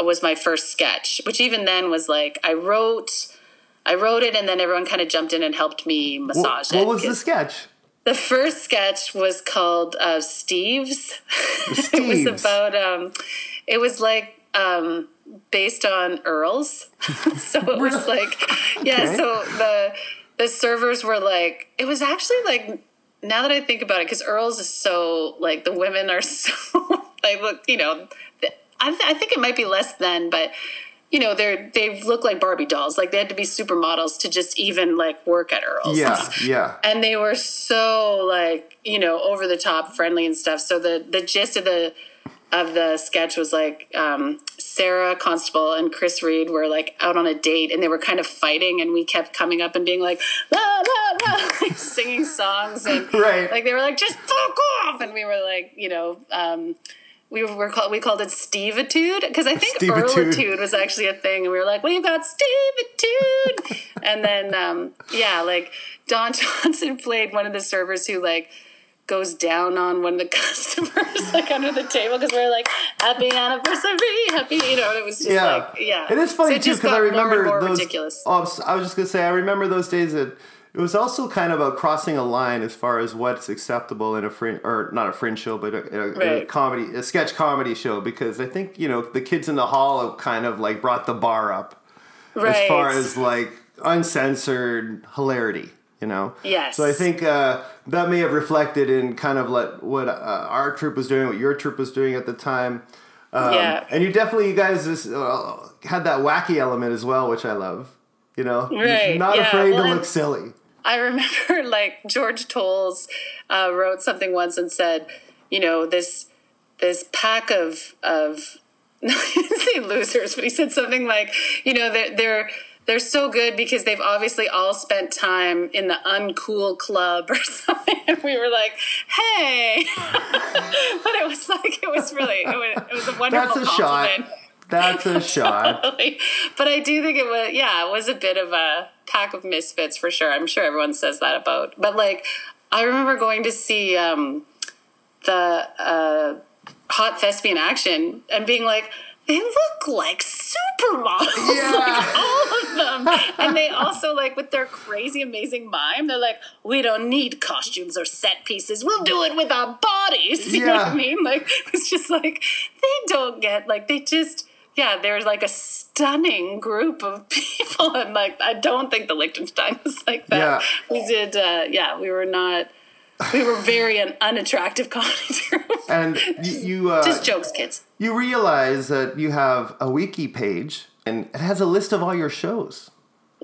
[0.01, 3.27] was my first sketch, which even then was like, I wrote,
[3.85, 6.81] I wrote it, and then everyone kind of jumped in and helped me massage what
[6.81, 6.85] it.
[6.85, 7.67] What was the sketch?
[8.03, 11.19] The first sketch was called uh, Steve's.
[11.93, 13.13] it was about, um,
[13.67, 15.07] it was like, um,
[15.51, 16.89] based on Earls.
[17.37, 18.39] so it was like,
[18.83, 19.17] yeah, Okay.
[19.17, 19.93] so the,
[20.37, 22.79] the servers were like, it was actually like,
[23.23, 26.51] now that I think about it, because Earls is so, like, the women are so,
[27.23, 28.07] like, look, you know,
[28.79, 30.51] I, th- I think it might be less than, but
[31.11, 32.97] you know, they're they look like Barbie dolls.
[32.97, 36.75] Like they had to be supermodels to just even like work at Earl's Yeah, yeah.
[36.83, 41.05] and they were so like you know over the top friendly and stuff so the
[41.09, 41.93] the gist of the
[42.51, 47.25] of the sketch was like um, sarah constable and chris reed were like out on
[47.25, 49.99] a date and they were kind of fighting and we kept coming up and being
[50.01, 53.49] like la la la like singing songs and Right.
[53.51, 56.75] like they were like just fuck off and we were like you know um,
[57.29, 59.81] we were called we called it Steve-itude because I think.
[59.81, 64.91] Earlitude was actually a thing, and we were like, we've got Steve-itude, and then um,
[65.13, 65.71] yeah, like
[66.07, 66.31] Don
[66.63, 68.49] Johnson played one of the servers who like
[69.07, 72.67] goes down on one of the customers like under the table because we are like
[72.99, 76.55] happy anniversary, happy, you know, and it was just Yeah, like yeah, It is funny
[76.55, 77.79] So too just because I got more remember more those.
[77.79, 78.23] ridiculous.
[78.25, 80.35] Oh, I was just gonna say I remember those days that
[80.75, 84.25] it was also kind of a crossing a line as far as what's acceptable in
[84.25, 87.73] a fringe or not a fringe show, but a, a, a comedy, a sketch comedy
[87.73, 88.01] show.
[88.01, 91.05] Because I think you know the kids in the hall have kind of like brought
[91.05, 91.81] the bar up
[92.33, 92.53] right.
[92.53, 93.53] as far as like
[93.85, 95.69] uncensored hilarity.
[96.01, 96.33] You know.
[96.43, 96.75] Yes.
[96.75, 100.75] So I think uh, that may have reflected in kind of like what uh, our
[100.75, 102.83] troop was doing, what your troop was doing at the time.
[103.31, 103.85] Um, Yeah.
[103.89, 107.53] And you definitely, you guys, just, uh, had that wacky element as well, which I
[107.53, 107.95] love.
[108.35, 110.51] You know, Right, not yeah, afraid well, to look silly.
[110.85, 113.07] I remember like George Toles
[113.49, 115.07] uh, wrote something once and said,
[115.49, 116.27] you know, this
[116.79, 118.57] this pack of of
[119.07, 122.49] say losers, but he said something like, you know, they're they're
[122.85, 127.95] they're so good because they've obviously all spent time in the uncool club or something.
[128.07, 128.73] And we were like,
[129.07, 133.73] hey, but it was like it was really it was, it was a wonderful That's
[133.73, 134.09] a shot.
[134.69, 135.83] That's a shot.
[135.83, 136.19] Totally.
[136.57, 139.43] But I do think it was, yeah, it was a bit of a pack of
[139.43, 140.31] misfits for sure.
[140.31, 141.73] I'm sure everyone says that about.
[141.77, 142.25] But like,
[142.71, 144.43] I remember going to see um,
[145.25, 146.35] the uh,
[146.89, 148.91] Hot Thespian Action and being like,
[149.27, 151.71] they look like supermodels, Yeah.
[151.71, 153.19] like all of them.
[153.39, 157.97] and they also like with their crazy, amazing mime, they're like, we don't need costumes
[157.97, 158.83] or set pieces.
[158.85, 160.45] We'll do it with our bodies.
[160.53, 160.91] You know what Yeah.
[160.91, 161.23] I mean?
[161.23, 162.43] Like it's just like
[162.81, 168.13] they don't get like they just yeah, there's like a stunning group of people, and
[168.13, 170.37] like I don't think the Liechtenstein was like that.
[170.37, 170.61] Yeah.
[170.89, 172.67] We did, uh, yeah, we were not.
[173.33, 175.71] We were very an unattractive comedy group.
[175.87, 177.83] And you you, uh, Just jokes, kids.
[177.97, 182.13] you realize that you have a wiki page and it has a list of all
[182.13, 182.91] your shows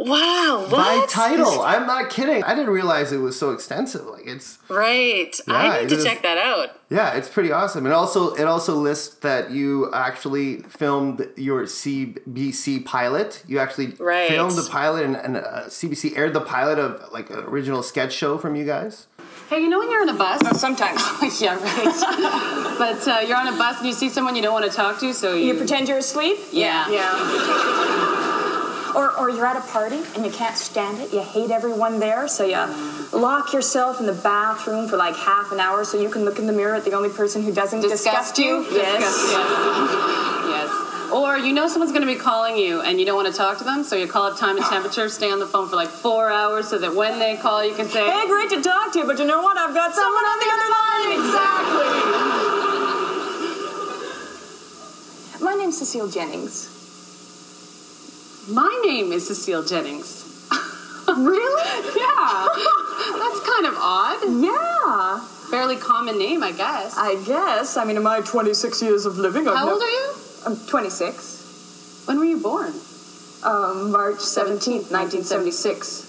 [0.03, 0.71] Wow, what?
[0.71, 1.61] by title.
[1.61, 2.43] I'm not kidding.
[2.43, 4.05] I didn't realize it was so extensive.
[4.05, 5.33] Like it's Right.
[5.47, 6.69] Yeah, I need to is- check that out.
[6.89, 7.85] yeah, it's pretty awesome.
[7.85, 13.43] And also it also lists that you actually filmed your CBC pilot.
[13.47, 14.29] You actually Right.
[14.29, 18.13] filmed the pilot and, and uh, CBC aired the pilot of like an original sketch
[18.13, 19.07] show from you guys.
[19.49, 20.59] Hey, you know when you're on a bus?
[20.59, 21.01] Sometimes.
[21.41, 22.75] yeah, right.
[22.79, 24.99] but uh, you're on a bus and you see someone you don't want to talk
[25.01, 25.47] to, so you.
[25.47, 26.39] You pretend you're asleep?
[26.53, 26.89] Yeah.
[26.89, 28.07] Yeah.
[28.95, 31.13] Or, or you're at a party and you can't stand it.
[31.13, 32.57] You hate everyone there, so you
[33.17, 36.47] lock yourself in the bathroom for like half an hour so you can look in
[36.47, 38.63] the mirror at the only person who doesn't disgust, you.
[38.71, 38.99] Yes.
[38.99, 40.71] Disgust, yes.
[40.71, 41.11] yes.
[41.11, 43.57] Or you know someone's going to be calling you and you don't want to talk
[43.59, 45.89] to them, so you call up time and temperature, stay on the phone for like
[45.89, 48.99] four hours so that when they call, you can say, Hey, great to talk to
[48.99, 49.57] you, but you know what?
[49.57, 51.11] I've got someone on the other line.
[51.19, 51.91] Exactly.
[55.45, 56.80] My name's Cecile Jennings.
[58.51, 60.27] My name is Cecile Jennings.
[61.11, 61.63] Really?
[61.99, 62.47] Yeah.
[63.19, 64.23] That's kind of odd.
[64.39, 65.19] Yeah.
[65.51, 66.95] Fairly common name, I guess.
[66.97, 67.75] I guess.
[67.75, 70.13] I mean, in my 26 years of living, I've How nev- old are you?
[70.45, 72.03] I'm 26.
[72.07, 72.71] When were you born?
[73.43, 76.07] Um, March 17th, 1976.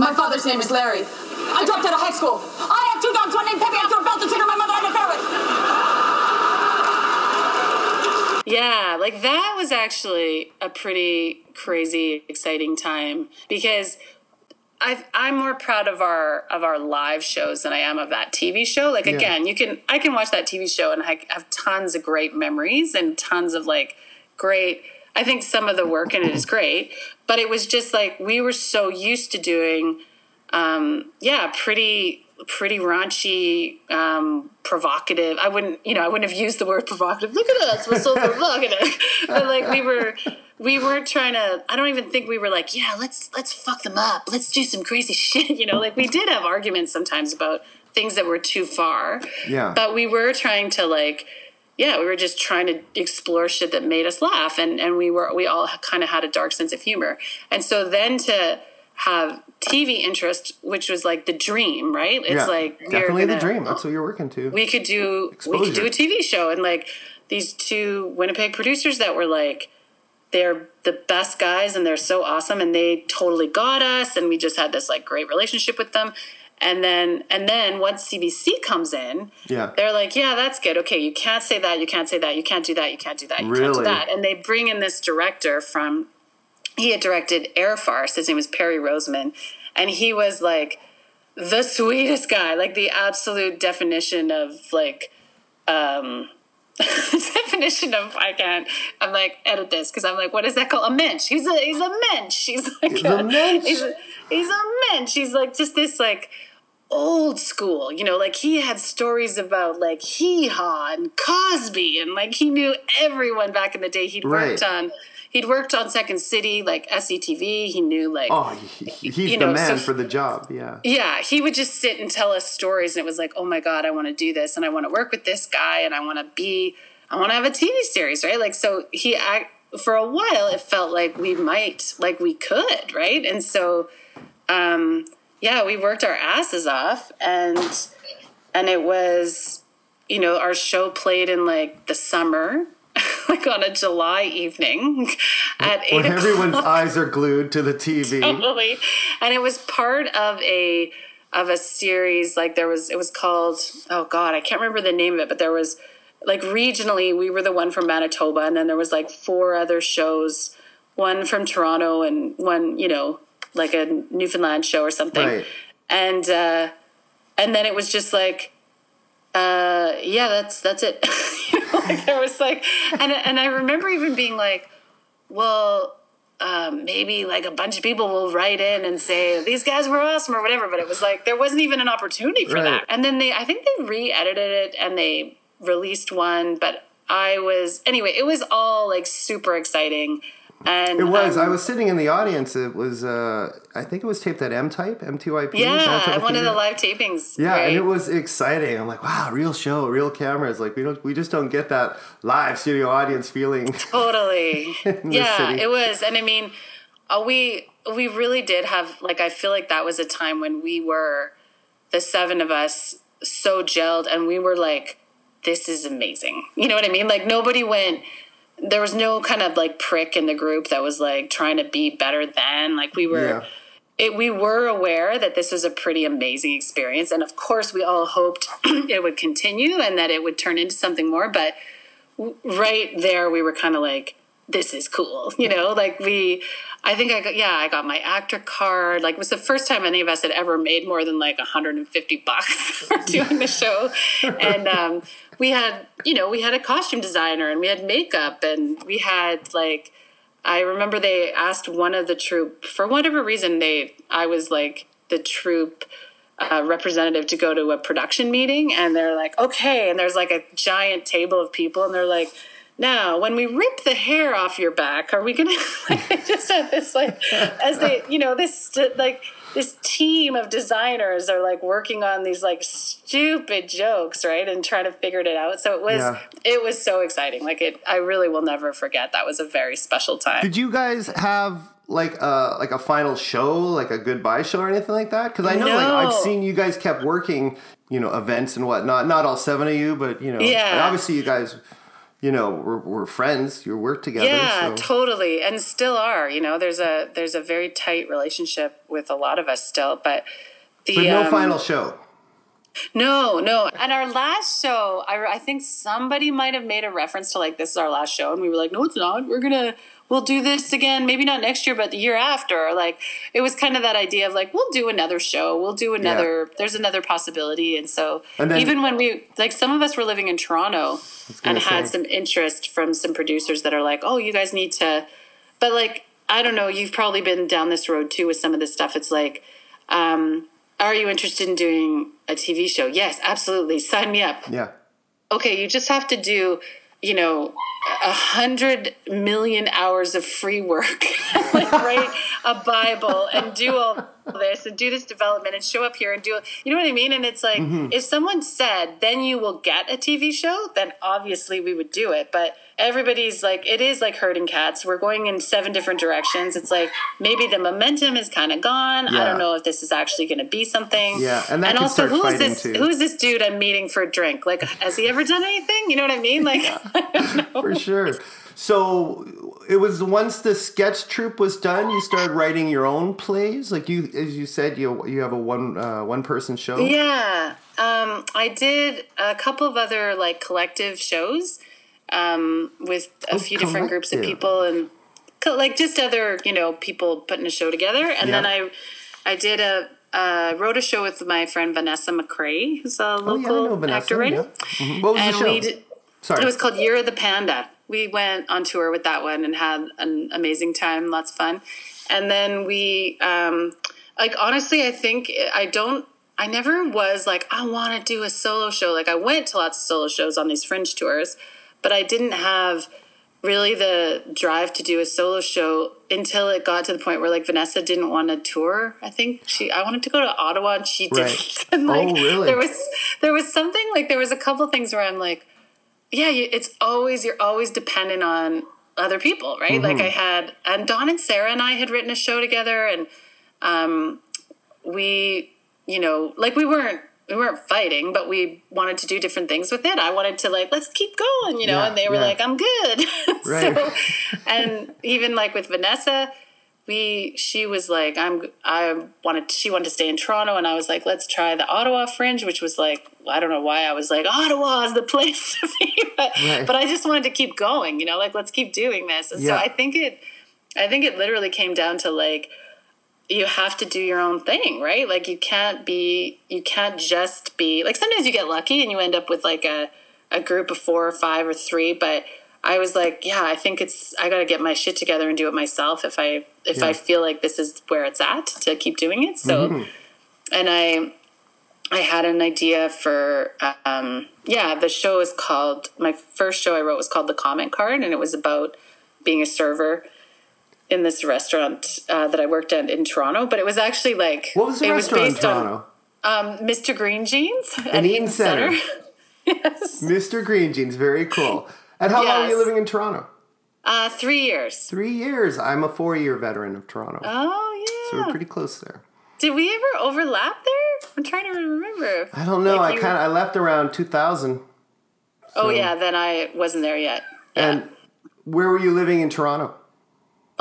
[0.00, 1.04] My father's name is Larry.
[1.04, 2.40] I dropped out of high school.
[2.40, 3.76] I have two dogs, one named Pepe.
[3.76, 5.20] I threw a belt to trigger my mother and a ferret.
[8.52, 13.96] Yeah, like that was actually a pretty crazy, exciting time because
[14.78, 18.30] I I'm more proud of our of our live shows than I am of that
[18.30, 18.90] TV show.
[18.90, 19.16] Like Yeah.
[19.16, 22.34] again, you can I can watch that TV show and I have tons of great
[22.34, 23.96] memories and tons of like
[24.36, 24.82] great.
[25.16, 26.92] I think some of the work in it is great,
[27.26, 30.00] but it was just like we were so used to doing
[30.52, 35.38] um, yeah, pretty pretty raunchy, um, provocative.
[35.38, 37.34] I wouldn't, you know, I wouldn't have used the word provocative.
[37.34, 38.98] Look at us, we're so provocative.
[39.26, 40.14] but like we were,
[40.58, 41.64] we weren't trying to.
[41.68, 44.24] I don't even think we were like, yeah, let's let's fuck them up.
[44.30, 45.50] Let's do some crazy shit.
[45.50, 47.60] You know, like we did have arguments sometimes about
[47.94, 49.20] things that were too far.
[49.46, 49.72] Yeah.
[49.74, 51.26] But we were trying to like.
[51.78, 55.10] Yeah, we were just trying to explore shit that made us laugh, and and we
[55.10, 57.18] were we all kind of had a dark sense of humor,
[57.50, 58.60] and so then to
[59.06, 62.20] have TV interest, which was like the dream, right?
[62.22, 63.64] It's yeah, like definitely the gonna- dream.
[63.64, 64.50] That's what you're working to.
[64.50, 66.88] we could do we could do a TV show and like
[67.28, 69.68] these two Winnipeg producers that were like
[70.32, 74.38] they're the best guys and they're so awesome and they totally got us and we
[74.38, 76.12] just had this like great relationship with them
[76.58, 79.72] and then and then once CBC comes in Yeah.
[79.76, 82.42] they're like yeah that's good okay you can't say that you can't say that you
[82.42, 83.78] can't do that you can't do that you can't Really?
[83.78, 86.06] do that and they bring in this director from
[86.76, 89.34] he had directed Air Farce his name was Perry Rosemond.
[89.74, 90.78] And he was like
[91.34, 95.10] the sweetest guy, like the absolute definition of like
[95.68, 96.28] um
[96.78, 98.66] definition of I can't
[99.00, 100.92] I'm like edit this because I'm like what is that called?
[100.92, 101.28] A mensch.
[101.28, 102.46] He's a he's a mensch.
[102.46, 103.64] He's like He's a mensch?
[103.64, 103.94] he's a,
[104.28, 105.14] he's a mensch.
[105.14, 106.30] He's like just this like
[106.90, 108.18] old school you know?
[108.18, 113.52] Like he had stories about like hee haw and Cosby and like he knew everyone
[113.52, 114.06] back in the day.
[114.06, 114.92] He'd worked on
[115.32, 119.38] he'd worked on Second City like SCTV he knew like Oh, he, he- he's You
[119.38, 120.46] the man so- for the job.
[120.50, 120.78] Yeah.
[120.84, 123.58] yeah, he would just sit and tell us stories, and it was like, oh my
[123.60, 125.94] god, I want to do this, and I want to work with this guy, and
[125.94, 126.76] I want to be,
[127.10, 128.38] I want to have a TV series, right?
[128.38, 129.50] Like, so he, act,
[129.82, 133.24] for a while, it felt like we might, like we could, right?
[133.24, 133.88] And so,
[134.48, 135.06] um,
[135.40, 137.58] yeah, we worked our asses off, and
[138.54, 139.62] and it was,
[140.10, 142.66] you know, our show played in like the summer.
[143.32, 145.08] Like on a July evening
[145.58, 148.20] at eight When everyone's eyes are glued to the TV.
[148.30, 148.76] totally
[149.20, 150.92] and it was part of a
[151.32, 154.92] of a series like there was it was called oh god i can't remember the
[154.92, 155.76] name of it but there was
[156.26, 159.80] like regionally we were the one from manitoba and then there was like four other
[159.80, 160.54] shows
[160.94, 163.18] one from toronto and one you know
[163.54, 165.46] like a newfoundland show or something Right.
[165.88, 166.68] and uh
[167.38, 168.51] and then it was just like
[169.34, 171.04] uh yeah that's that's it.
[171.72, 174.68] Like there was like and and i remember even being like
[175.28, 175.96] well
[176.40, 180.00] um, maybe like a bunch of people will write in and say these guys were
[180.00, 182.64] awesome or whatever but it was like there wasn't even an opportunity for Right.
[182.64, 187.38] that and then they i think they re-edited it and they released one but i
[187.38, 190.20] was anyway it was all like super exciting
[190.66, 191.36] And It was.
[191.36, 192.54] um, I was sitting in the audience.
[192.56, 193.04] It was.
[193.04, 195.54] Uh, I think it was taped at M Type, MTYP.
[195.54, 197.38] yeah, Manitoba one of the live tapings.
[197.38, 197.68] Yeah, right?
[197.68, 198.78] and it was exciting.
[198.78, 200.60] I'm like, wow, real show, real cameras.
[200.60, 203.72] Like we don't, we just don't get that live studio audience feeling.
[203.72, 206.50] totally yeah it was and i mean
[207.10, 210.62] uh, we we really did have like i feel like that was a time when
[210.62, 211.32] we were
[211.90, 214.98] the seven of us so gelled and we were like
[215.44, 218.00] this is amazing you know what i mean like nobody went
[218.62, 221.64] there was no kind of like prick in the group that was like trying to
[221.64, 223.44] be better than like we were Yeah.
[223.98, 227.82] it, we were aware that this was a pretty amazing experience and of course we
[227.82, 231.54] all hoped it would continue and that it would turn into something more but
[232.16, 234.14] w- right there we were kind of like
[234.48, 236.42] this is cool you know like we
[236.84, 239.68] i think i got yeah i got my actor card like it was the first
[239.68, 242.54] time any of us had ever made more than like 150 bucks
[242.86, 243.90] for doing the show.
[244.40, 245.02] And um,
[245.38, 248.98] we had you know we had a costume designer and we had makeup and we
[248.98, 249.92] had like
[250.44, 254.88] I remember they asked one of the troupe for whatever reason they I was like
[255.08, 255.84] the troupe
[256.38, 259.90] uh, representative to go to a production meeting and they're like okay.
[259.90, 262.32] And there's like a giant table of people and they're like
[262.82, 265.50] now when we rip the hair off your back are we gonna
[265.90, 269.22] like they just had this like as they you know this like
[269.54, 274.84] this team of designers are like working on these like stupid jokes right and trying
[274.84, 276.18] to figure it out so it was Yeah.
[276.44, 279.76] it was so exciting like it i really will never forget that was a very
[279.76, 284.42] special time Did you guys have like a like a final show, like a goodbye
[284.42, 285.32] show or anything like that?
[285.32, 287.58] Because I know like I've seen you guys kept working,
[287.90, 289.06] you know, events and whatnot.
[289.06, 290.80] Not all seven of you, but you know, Yeah.
[290.86, 291.56] obviously you guys,
[292.22, 293.66] you know, we're, we're friends.
[293.66, 294.26] You work together.
[294.26, 294.76] yeah so.
[294.76, 299.14] totally and still are you know there's a there's a very tight relationship with a
[299.16, 300.24] lot of us still but
[300.86, 301.98] the but no um, final show.
[302.94, 307.32] no no and our last show I, I think somebody might have made a reference
[307.32, 309.40] to like this is our last show and we were like no it's not we're
[309.40, 309.74] gonna
[310.12, 312.70] we'll do this again maybe not next year but the year after.
[312.74, 312.98] Like
[313.32, 316.50] it was kind of that idea of like we'll do another show we'll do another
[316.58, 317.78] there's another possibility.
[317.78, 320.98] And so And then- even when we like some of us were living in toronto
[321.42, 325.06] and had some interest from some producers that are like oh you guys need to
[325.60, 328.60] but like i don't know you've probably been down this road too with some of
[328.60, 328.94] this stuff.
[328.96, 329.42] It's like
[329.88, 330.46] um
[330.78, 332.86] are you interested in doing a tv show?
[332.86, 333.78] Yes absolutely.
[333.78, 334.38] Sign me up.
[334.50, 334.68] Yeah.
[335.36, 336.60] okay you just have to do
[337.08, 337.54] you know
[338.04, 341.04] a hundred million hours of free work
[341.54, 342.10] like write
[342.44, 346.22] a bible and do all this and do this development and show up here and
[346.22, 346.44] do it.
[346.64, 347.12] you know what i mean?
[347.12, 347.88] And it's like mm-hmm.
[347.92, 352.12] if someone said then you will get a tv show then obviously we would do
[352.12, 352.30] it.
[352.32, 354.84] But everybody's like it is like herding cats.
[354.84, 356.56] We're going in seven different directions.
[356.56, 356.90] It's like
[357.20, 359.08] maybe the momentum is kind of gone.
[359.08, 361.20] I don't know if this is actually going to be something.
[361.20, 362.74] Yeah, and can also who is this too.
[362.74, 364.46] who is this dude i'm meeting for a drink?
[364.46, 365.84] Like has he ever done anything?
[365.88, 366.44] You know what i mean?
[366.44, 366.62] Like
[367.74, 368.14] for sure.
[368.54, 373.72] So it was once the sketch troupe was done, you started writing your own plays.
[373.72, 376.78] Like you, as you said, you you have a one uh, one person show.
[376.78, 381.60] Yeah, um, I did a couple of other like collective shows
[382.12, 384.90] um, with a Oh, few different groups of people and
[385.46, 388.06] like just other you know people putting a show together.
[388.10, 388.70] And then I
[389.24, 393.36] I did a uh, wrote a show with my friend Vanessa McCrae, who's a Oh
[393.36, 393.96] yeah, local Vanessa.
[393.96, 394.36] actor writer.
[394.36, 394.86] yeah.
[394.86, 395.02] Mhm.
[395.02, 395.82] What was And the show?
[396.22, 396.40] Sorry.
[396.42, 397.68] it was called Year of the Panda.
[397.88, 401.60] We went on tour with that one and had an amazing time, lots of fun.
[402.08, 403.72] And then we, um,
[404.18, 406.06] like, honestly, I think I don't,
[406.38, 408.92] I never was like, I want to do a solo show.
[408.92, 411.36] Like, I went to lots of solo shows on these fringe tours,
[411.82, 412.86] but I didn't have
[413.42, 417.28] really the drive to do a solo show until it got to the point where
[417.28, 418.94] like Vanessa didn't want to tour.
[419.02, 421.64] I think she I wanted to go to Ottawa and she didn't.
[421.72, 422.46] and like Oh, really?
[422.46, 422.88] there was
[423.20, 425.44] there was something like there was a couple things where I'm like
[426.12, 428.62] yeah, it's always you're always dependent on
[428.96, 429.80] other people, right?
[429.82, 430.06] Like Mm-hmm.
[430.06, 433.06] I had and Don and Sarah and I had written a show together and
[433.62, 434.20] um
[434.84, 435.52] we
[435.86, 439.72] you know, like we weren't we weren't fighting, but we wanted to do different things
[439.72, 439.98] with it.
[439.98, 442.20] I wanted to like let's keep going, you know, Yeah, and they were yeah.
[442.30, 443.04] like I'm good.
[443.46, 443.74] Right.
[443.74, 443.90] so
[444.46, 446.30] and even like with Vanessa,
[446.86, 450.74] we she was like I'm I wanted she wanted to stay in Toronto and I
[450.74, 453.92] was like let's try the Ottawa Fringe which was like I don't know why I
[453.92, 456.66] was like Ottawa is the place to be but, Right.
[456.66, 459.40] but I just wanted to keep going you know like let's keep doing this and
[459.42, 459.58] Yeah.
[459.58, 460.18] so I think it
[460.76, 462.48] I think it literally came down to like
[463.28, 467.56] you have to do your own thing right like you can't be you can't just
[467.56, 469.88] be like sometimes you get lucky and you end up with like a
[470.32, 472.24] a group of four or five or three but
[472.64, 475.36] I was like, yeah, I think it's I got to get my shit together and
[475.36, 476.86] do it myself if I if Yeah.
[476.86, 479.38] I feel like this is where it's at to keep doing it.
[479.38, 479.82] So, Mm-hmm.
[480.52, 481.12] and I
[481.90, 483.52] I had an idea for
[483.84, 487.72] um, yeah, the show is called my first show I wrote was called The Comment
[487.72, 488.76] Card, and it was about
[489.24, 490.04] being a server
[490.88, 494.50] in this restaurant uh, that I worked at in Toronto, but it was actually like
[494.54, 495.84] What was the it restaurant in based on, Toronto?
[496.24, 496.96] um, Mr.
[496.96, 498.70] Green Jeans In at Eaton Center.
[499.46, 500.44] yes, Mr.
[500.44, 501.66] Green Jeans, very cool.
[502.02, 503.26] And how long were you living in Toronto?
[503.84, 504.86] uh, three years.
[504.86, 505.58] Three years.
[505.58, 507.20] I'm a four year veteran of Toronto.
[507.24, 508.10] Oh yeah.
[508.10, 509.02] so we're pretty close there.
[509.38, 511.10] Did we ever overlap there?
[511.16, 512.28] I'm trying to remember.
[512.32, 512.76] I don't know.
[512.76, 514.60] Like I kind of I left around 2000.
[515.56, 517.22] Oh yeah, then I wasn't there yet.
[517.56, 517.70] Yeah.
[517.70, 517.88] And
[518.44, 519.74] where were you living in Toronto?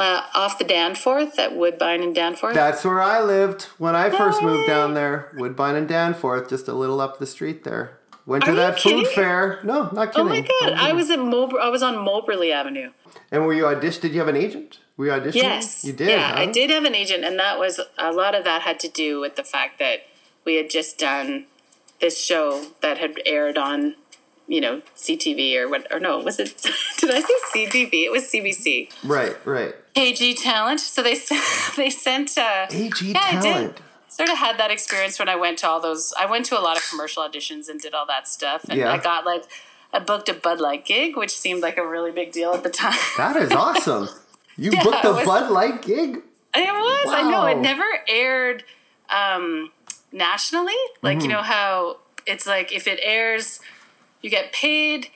[0.02, 2.56] uh, off the Danforth at Woodbine and Danforth.
[2.56, 5.32] That's where I lived when I first moved down there.
[5.36, 8.00] Woodbine and Danforth, just a little up the street there.
[8.26, 9.60] Went to Are that food fair.
[9.64, 10.28] No, not kidding.
[10.28, 10.48] oh kidding.
[10.62, 12.92] my god, I was at Mober- I was on Moberly Avenue.
[13.32, 14.02] And were you auditioned?
[14.02, 14.80] Did you have an agent?
[14.98, 15.36] Were you auditioning?
[15.36, 15.84] Yes.
[15.84, 16.10] You did.
[16.10, 18.88] Yeah, I did have an agent, and that was a lot of that had to
[18.88, 20.02] do with the fact that
[20.46, 21.46] we had just done
[22.00, 23.96] this show that had aired on,
[24.48, 25.88] you know, CTV or what?
[25.92, 26.56] Or no, was it?
[27.00, 27.34] Did I say
[27.66, 27.94] CTV?
[28.06, 28.92] It was CBC.
[29.04, 29.74] Right, right.
[29.96, 30.80] AG Talent.
[30.80, 31.16] So they
[31.76, 32.38] they sent.
[32.38, 33.42] Uh, AG yeah.
[33.42, 33.78] Talent.
[34.22, 36.14] I sort of had that experience when I went to all those.
[36.20, 38.92] I went to a lot of commercial auditions and did all that stuff, and Yeah.
[38.94, 39.44] I got like.
[39.94, 42.70] I booked a Bud Light gig, which seemed like a really big deal at the
[42.70, 42.98] time.
[43.18, 44.08] That is awesome.
[44.58, 46.18] You Yeah, booked a was- Bud Light gig?
[46.54, 47.08] It was.
[47.14, 47.46] I know.
[47.48, 48.64] It never aired
[49.10, 49.72] um,
[50.12, 50.74] nationally.
[51.02, 51.22] Like Mm-hmm.
[51.26, 53.60] you know how it's like if it airs,
[54.22, 55.08] you get paid.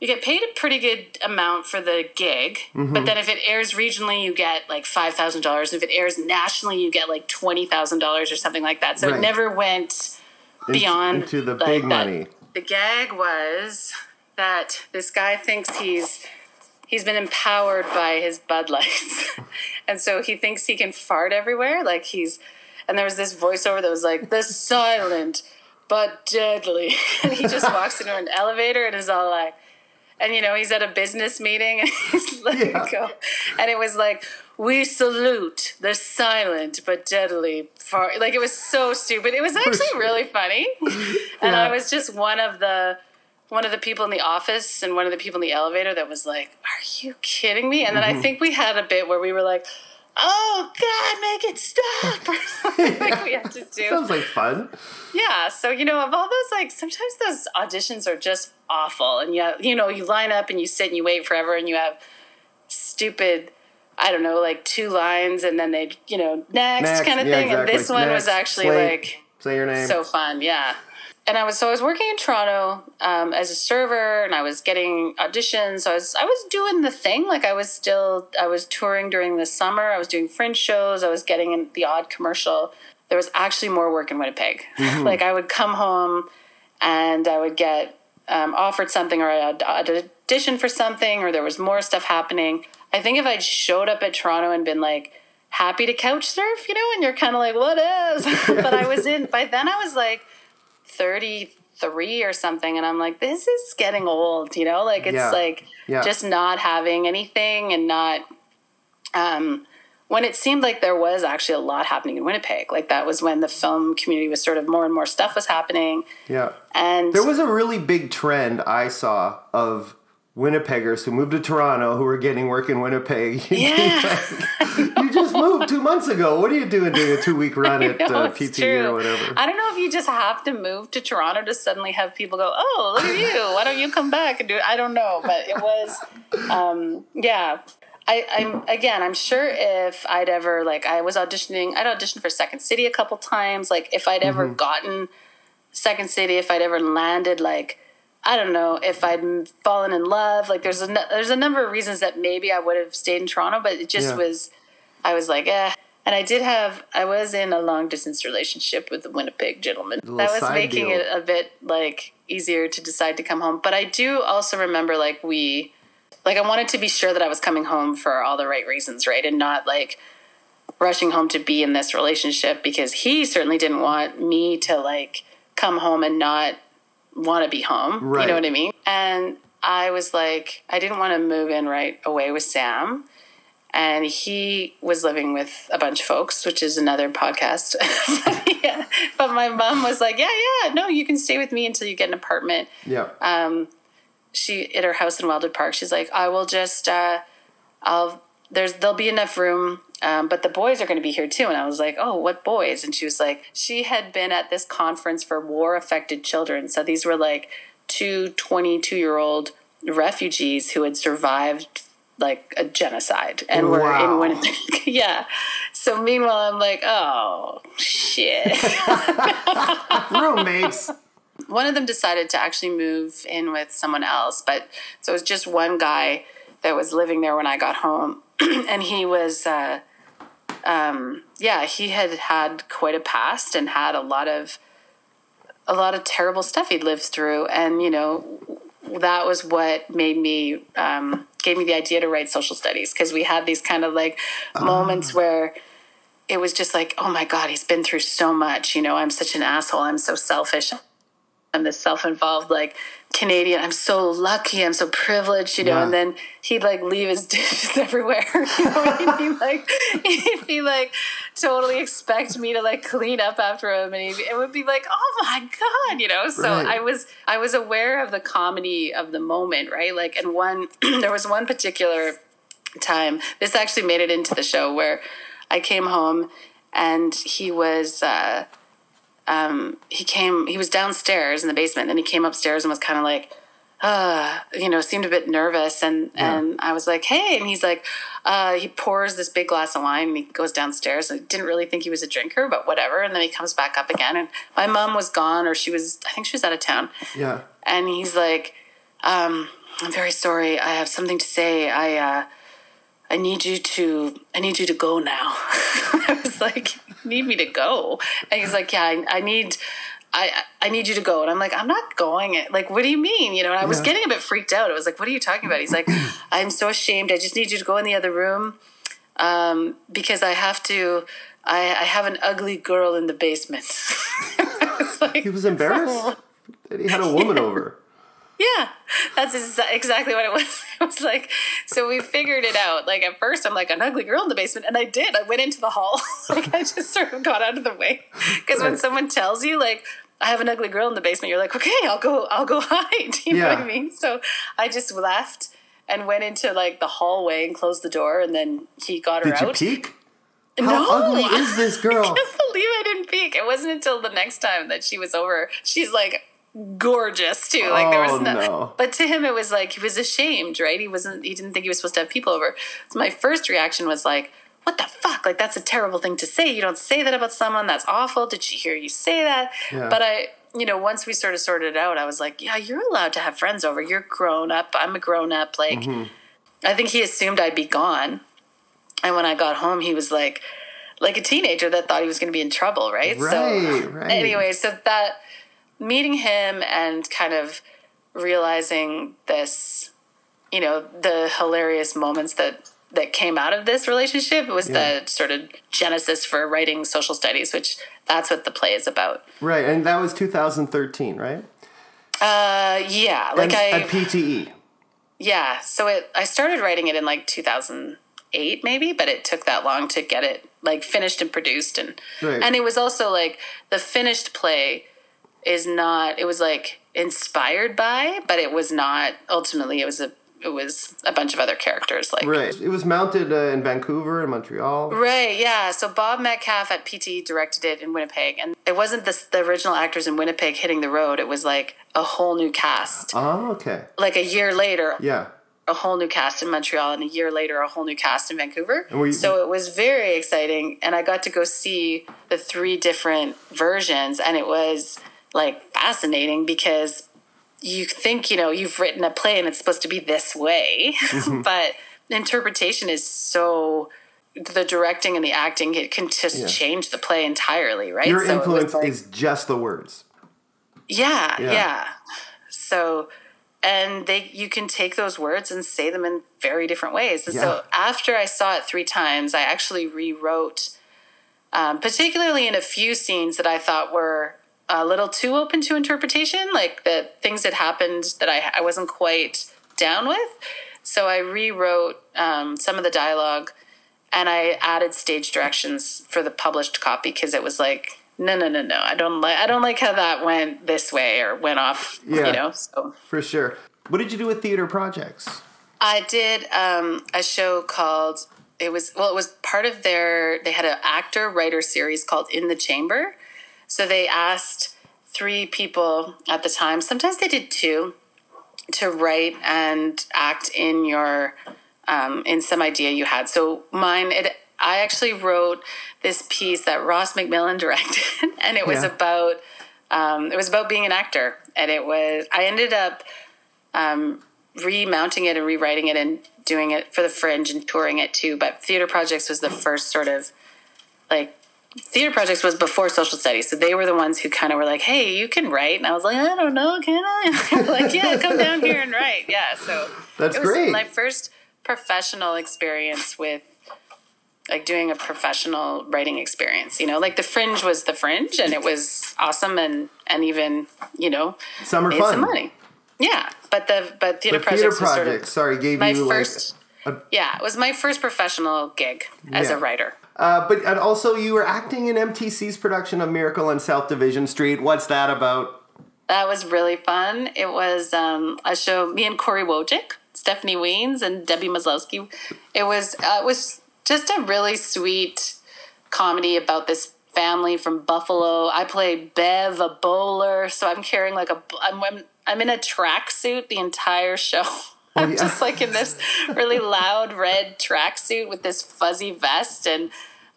[0.00, 2.94] You get paid a pretty good amount for the gig, Mm-hmm.
[2.94, 5.72] but then if it airs regionally, you get like five thousand dollars.
[5.74, 8.98] If it airs nationally, you get like twenty thousand dollars or something like that.
[8.98, 9.18] So Right.
[9.18, 10.18] it never went
[10.70, 11.88] beyond into the like, big that.
[11.88, 12.26] money.
[12.54, 13.92] The gag was
[14.36, 16.24] that this guy thinks he's
[16.86, 19.38] he's been empowered by his Bud Lights,
[19.88, 21.84] and so he thinks he can fart everywhere.
[21.84, 22.38] Like he's,
[22.88, 25.42] and there was this voiceover that was like the silent
[25.88, 29.54] but deadly, and he just walks into an elevator and is all like.
[30.20, 32.86] And you know he's at a business meeting and he's letting Yeah.
[32.90, 33.08] go,
[33.58, 34.24] and it was like
[34.58, 38.20] we salute the silent but deadly fart.
[38.20, 39.32] Like it was so stupid.
[39.32, 40.92] It was actually really funny, and
[41.54, 41.62] Yeah.
[41.62, 42.98] I was just one of the
[43.48, 45.94] one of the people in the office and one of the people in the elevator
[45.94, 48.18] that was like, "Are you kidding me?" And then Mm-hmm.
[48.18, 49.64] I think we had a bit where we were like,
[50.16, 52.28] "Oh God, make it stop!"
[53.00, 53.88] like we have to do.
[53.88, 54.68] Sounds like fun.
[55.14, 59.34] Yeah, so you know, of all those, like sometimes those auditions are just awful, and
[59.34, 61.68] you have, you know, you line up and you sit and you wait forever, and
[61.68, 62.00] you have
[62.68, 63.50] stupid.
[64.02, 67.26] I don't know, like two lines, and then they, you know, next, Next, kind of
[67.26, 67.48] yeah, thing.
[67.48, 67.72] exactly.
[67.74, 69.86] And this one was actually slate, like Say your name.
[69.86, 70.74] so fun, yeah.
[71.30, 74.42] And I was so I was working in Toronto um, as a server, and I
[74.42, 75.82] was getting auditions.
[75.82, 77.28] So I was I was doing the thing.
[77.28, 79.92] Like I was still I was touring during the summer.
[79.92, 81.04] I was doing fringe shows.
[81.04, 82.72] I was getting in the odd commercial.
[83.08, 84.64] There was actually more work in Winnipeg.
[84.78, 86.24] like I would come home,
[86.80, 91.44] and I would get um, offered something, or I'd, I'd audition for something, or there
[91.44, 92.64] was more stuff happening.
[92.92, 95.12] I think if I'd showed up at Toronto and been like
[95.50, 98.24] happy to couch surf, you know, and you're kind of like, what is?
[98.48, 100.22] but I was in, by then I was like
[100.90, 102.76] 33 or something.
[102.76, 105.30] And I'm like, this is getting old, you know, like it's Yeah.
[105.30, 106.02] like Yeah.
[106.02, 108.20] just not having anything and not,
[109.14, 109.66] um,
[110.08, 113.22] when it seemed like there was actually a lot happening in Winnipeg, like that was
[113.22, 116.02] when the film community was sort of more and more stuff was happening.
[116.28, 116.50] yeah.
[116.74, 119.94] And There was a really big trend I saw of
[120.36, 123.42] Winnipeggers who moved to Toronto who were getting work in Winnipeg.
[123.50, 124.18] yeah,
[124.96, 126.40] you just moved two months ago.
[126.40, 128.86] What are you doing doing a two week run at No, uh, PTE true.
[128.86, 129.34] or whatever?
[129.36, 132.38] I don't know if you just have to move to Toronto to suddenly have people
[132.38, 133.40] go, "Oh, look at you!
[133.54, 135.98] Why don't you come back and do it?" I don't know, but it was,
[136.50, 137.58] um, yeah.
[138.08, 139.02] I, I'm again.
[139.02, 142.90] I'm sure if I'd ever like I was auditioning, I'd auditioned for Second City a
[142.90, 143.70] couple times.
[143.70, 144.54] Like if I'd ever Mm-hmm.
[144.54, 145.08] gotten
[145.72, 147.78] Second City, if I'd ever landed, like
[148.22, 150.48] I don't know, if I'd fallen in love.
[150.48, 153.26] Like there's a there's a number of reasons that maybe I would have stayed in
[153.26, 154.16] Toronto, but it just Yeah.
[154.16, 154.50] was.
[155.02, 155.72] I was like, eh.
[156.04, 160.00] And I did have, I was in a long distance relationship with a Winnipeg gentleman.
[160.02, 160.98] little That was making deal.
[160.98, 163.60] it a bit like easier to decide to come home.
[163.62, 165.72] But I do also remember like we,
[166.24, 168.66] like I wanted to be sure that I was coming home for all the right
[168.66, 169.24] reasons, right?
[169.24, 169.98] And not like
[170.78, 175.24] rushing home to be in this relationship because he certainly didn't want me to like
[175.56, 176.54] come home and not
[177.16, 178.02] want to be home.
[178.02, 178.22] Right.
[178.22, 178.72] You know what I mean?
[178.86, 183.04] And I was like, I didn't want to move in right away with Sam.
[183.72, 187.76] And he was living with a bunch of folks, which is another podcast.
[188.24, 188.86] but, yeah.
[189.16, 190.28] but my mom was like, Yeah,
[190.64, 193.10] yeah, no, you can stay with me until you get an apartment yeah.
[193.20, 193.66] uh,
[194.32, 195.74] she at her house in Wildwood Park.
[195.74, 197.20] She's like, I will just, uh,
[197.82, 201.28] I'll there's there'll be enough room, um, but the boys are going to be here
[201.28, 201.46] too.
[201.46, 202.84] And I was like, oh, what boys?
[202.84, 206.68] And she was like, she had been at this conference for war affected children.
[206.68, 207.50] So these were like
[207.88, 209.50] two 22 year old
[209.86, 211.82] refugees who had survived
[212.18, 214.14] like a genocide and we're Wow.
[214.14, 214.54] in Winnipeg.
[214.86, 215.24] yeah.
[215.72, 218.46] So meanwhile I'm like, oh shit.
[220.10, 220.90] Roommates.
[221.48, 224.68] one of them decided to actually move in with someone else, but
[225.00, 226.24] so it was just one guy
[226.62, 229.80] that was living there when I got home, and he was, uh,
[230.64, 234.58] um, yeah, he had had quite a past and had a lot of,
[235.66, 238.24] a lot of terrible stuff he'd lived through, and you know,
[238.98, 243.12] that was what made me, um, gave me the idea to write social studies because
[243.12, 244.18] we had these kind of like
[244.60, 245.54] moments where
[246.28, 248.76] it was just like, oh my God, he's been through so much.
[248.76, 249.80] You know, I'm such an asshole.
[249.80, 250.72] I'm so selfish.
[251.52, 252.76] I'm this self-involved like
[253.12, 253.60] Canadian.
[253.60, 254.64] I'm so lucky.
[254.64, 255.78] I'm so privileged, you know.
[255.78, 255.82] Yeah.
[255.84, 258.24] And then he'd like leave his dishes everywhere.
[258.34, 259.68] You know, he'd be like,
[260.04, 260.92] he'd be like,
[261.34, 264.86] totally expect me to like clean up after him, and he'd, it would be like,
[264.88, 266.28] oh my god, you know.
[266.28, 266.66] So Right.
[266.66, 269.94] I was, I was aware of the comedy of the moment, right?
[269.94, 270.68] Like, and one,
[271.00, 272.12] there was one particular
[272.80, 273.20] time.
[273.40, 275.00] This actually made it into the show where
[275.50, 276.30] I came home
[276.72, 278.04] and he was.
[278.04, 278.44] Uh,
[279.36, 282.70] um, he came he was downstairs in the basement and then he came upstairs and
[282.70, 283.24] was kind of like
[283.82, 287.62] uh you know seemed a bit nervous and and i was like hey and he's
[287.62, 287.82] like
[288.26, 291.46] uh he pours this big glass of wine and he goes downstairs and I didn't
[291.46, 294.16] really think he was a drinker but whatever and then he comes back up again
[294.20, 296.90] and my mom was gone or she was i think she was out of town
[297.16, 297.40] Yeah.
[297.62, 298.46] and he's like,
[299.02, 299.48] um,
[299.80, 300.52] "I'm very sorry.
[300.60, 301.70] I have something to say.
[301.70, 302.24] I, uh,
[303.10, 305.34] I need you to, I need you to go now."
[306.08, 308.00] I was like, "Need me to go?"
[308.30, 309.56] And he's like, "Yeah, I, I need."
[310.12, 311.22] I, I need you to go.
[311.22, 312.36] And I'm like, I'm not going.
[312.50, 313.32] Like, what do you mean?
[313.32, 313.84] You know, and I was Yeah.
[313.84, 314.68] getting a bit freaked out.
[314.68, 315.60] I was like, what are you talking about?
[315.60, 315.86] He's like,
[316.32, 317.12] I'm so ashamed.
[317.12, 318.58] I just need you to go in the other room
[319.18, 321.04] um, because I have to,
[321.44, 323.66] I, I have an ugly girl in the basement.
[324.80, 326.16] Was like, He was embarrassed
[326.70, 327.76] that he had a woman over.
[328.40, 328.68] Yeah,
[329.16, 330.64] that's exa- exactly what it was.
[330.80, 331.30] It was like,
[331.66, 332.86] so we figured it out.
[332.86, 335.14] Like at first, I'm like an ugly girl in the basement, and I did.
[335.14, 336.00] I went into the hall.
[336.30, 338.06] like I just sort of got out of the way
[338.38, 339.84] because when someone tells you like.
[340.22, 341.30] I have an ugly girl in the basement.
[341.30, 342.26] You're like, okay, I'll go.
[342.26, 343.14] I'll go hide.
[343.24, 343.90] You know what I mean?
[343.90, 344.20] So
[344.58, 345.48] I just left
[345.88, 348.20] and went into like the hallway and closed the door.
[348.20, 349.54] And then he got her Did you out.
[349.54, 349.94] peek?
[350.58, 352.02] How no, ugly is this girl?
[352.02, 352.16] I can't
[352.52, 353.34] believe I didn't peek.
[353.34, 355.48] It wasn't until the next time that she was over.
[355.64, 356.22] She's like
[356.78, 357.68] gorgeous too.
[357.70, 358.72] Like there Oh, was no, no.
[358.76, 360.80] but to him it was like he was ashamed, right?
[360.80, 361.24] He wasn't.
[361.24, 362.54] He didn't think he was supposed to have people over.
[362.90, 364.32] So my first reaction was like.
[364.64, 365.24] What the fuck?
[365.24, 366.52] Like that's a terrible thing to say.
[366.54, 367.66] You don't say that about someone.
[367.66, 368.26] That's awful.
[368.26, 369.52] Did she hear you say that?
[369.72, 369.88] Yeah.
[369.88, 372.56] But I, you know, once we sort of sorted it out, I was like, yeah,
[372.58, 373.80] you're allowed to have friends over.
[373.80, 374.74] You're grown up.
[374.74, 375.58] I'm a grown up.
[375.58, 376.02] Like, Mm-hmm.
[376.62, 378.20] I think he assumed I'd be gone.
[379.02, 380.42] And when I got home, he was like,
[381.00, 383.18] like a teenager that thought he was going to be in trouble, right?
[383.18, 384.10] Right, so, right.
[384.10, 385.12] Anyway, so that
[385.80, 387.60] meeting him and kind of
[388.14, 389.90] realizing this,
[390.52, 394.98] you know, the hilarious moments that that came out of this relationship was Yeah.
[395.00, 397.76] the sort of genesis for writing social studies, which
[398.06, 399.24] that's what the play is about.
[399.40, 401.44] Right, and that was 2013, right?
[402.20, 403.88] Uh, yeah, like and, I at.
[403.88, 404.52] PTE.
[405.20, 409.64] Yeah, so it I started writing it in like 2008 maybe, but it took that
[409.64, 412.42] long to get it like finished and produced and Right.
[412.42, 413.38] and it was also like
[413.70, 414.86] the finished play
[415.44, 420.12] is not it was like inspired by, but it was not ultimately it was a
[420.42, 422.58] it was a bunch of other characters like Right.
[422.58, 424.90] It was mounted uh, in Vancouver and Montreal.
[424.90, 425.70] Right, yeah.
[425.70, 429.74] So Bob Metcalfe at PT directed it in Winnipeg, and it wasn't the, the original
[429.74, 431.20] actors in Winnipeg hitting the road.
[431.20, 433.12] It was like a whole new cast.
[433.14, 433.84] Oh, okay.
[433.98, 435.26] Like a year later, Yeah.
[435.68, 438.38] a whole new cast in Montreal, and a year later, a whole new cast in
[438.38, 438.86] Vancouver.
[438.90, 443.36] you- so it was very exciting, and I got to go see the three different
[443.50, 444.98] versions, and it was
[445.34, 447.08] like fascinating because
[447.60, 450.94] you think you know you've written a play and it's supposed to be this way,
[451.00, 451.42] Mm-hmm.
[451.50, 451.72] but
[452.08, 453.90] interpretation is so.
[454.36, 456.46] The directing and the acting it can just Yeah.
[456.46, 458.06] change the play entirely, right?
[458.06, 460.04] Your So was influence is just the words.
[460.88, 461.52] yeah, Yeah.
[461.52, 461.88] yeah,
[462.48, 463.08] So,
[463.60, 467.26] and they you can take those words and say them in very different ways.
[467.26, 467.40] And Yeah.
[467.40, 470.70] so after I saw it three times, I actually rewrote,
[471.52, 474.36] um, particularly in a few scenes that I thought were
[474.70, 478.88] a little too open to interpretation, like the things that happened that I, I wasn't
[478.88, 480.18] quite down with.
[480.82, 483.50] So I rewrote um, some of the dialogue
[484.12, 488.48] and I added stage directions for the published copy because it was like, no, no,
[488.48, 488.78] no, no.
[488.82, 489.38] I don't like.
[489.38, 492.00] I don't like how that went this way or went off.
[492.06, 492.26] Yeah.
[492.26, 492.50] You know.
[492.50, 493.56] So For sure.
[493.88, 495.40] What did you do with theater projects?
[495.80, 498.26] I did um, a show called.
[498.58, 499.10] It was well.
[499.10, 500.42] It was part of their.
[500.42, 503.16] They had an actor writer series called In the Chamber.
[503.70, 504.74] So they asked
[505.06, 506.80] three people at the time.
[506.80, 507.94] Sometimes they did two
[508.72, 511.34] to write and act in your
[511.86, 513.28] um, in some idea you had.
[513.28, 515.62] So mine, it I actually wrote
[516.02, 518.02] this piece that Ross McMillan directed,
[518.40, 518.90] and it was Yeah.
[518.92, 519.36] about
[519.92, 523.04] um, it was about being an actor, and it was I ended up
[523.72, 524.20] um,
[524.64, 528.36] remounting it and rewriting it and doing it for the Fringe and touring it too.
[528.36, 530.32] But Theater Projects was the first sort of
[531.08, 531.36] like
[531.78, 534.64] theater projects was before social studies so they were the ones who kind of were
[534.64, 537.94] like hey you can write and i was like i don't know can i like
[537.94, 540.72] yeah come down here and write yeah so That's it was great.
[540.72, 541.30] my first
[541.62, 543.42] professional experience with
[544.48, 548.52] like doing a professional writing experience you know like the fringe was the fringe and
[548.52, 550.66] it was awesome and and even
[550.98, 552.14] you know Summer made fun.
[552.14, 552.52] some money
[552.98, 556.08] yeah but the but theater The projects theater was sort of sorry, gave my you
[556.08, 556.96] first like.
[557.12, 559.56] yeah it was my first professional gig as Yeah.
[559.56, 563.58] a writer Uh, but and also, you were acting in MTC's production of Miracle on
[563.58, 564.62] South Division Street.
[564.62, 565.64] What's that about?
[566.08, 567.30] That was really fun.
[567.34, 568.92] It was um, a show.
[568.92, 572.12] Me and Corey Wojcik, Stephanie Wiens, and Debbie Maslowski.
[572.52, 575.36] It was uh, it was just a really sweet
[575.88, 578.48] comedy about this family from Buffalo.
[578.48, 582.58] I play Bev, a bowler, so I'm carrying like a I'm I'm, I'm in a
[582.58, 584.42] tracksuit the entire show.
[584.96, 585.16] I'm yeah.
[585.16, 585.96] just like in this
[586.28, 589.90] really loud red tracksuit with this fuzzy vest and.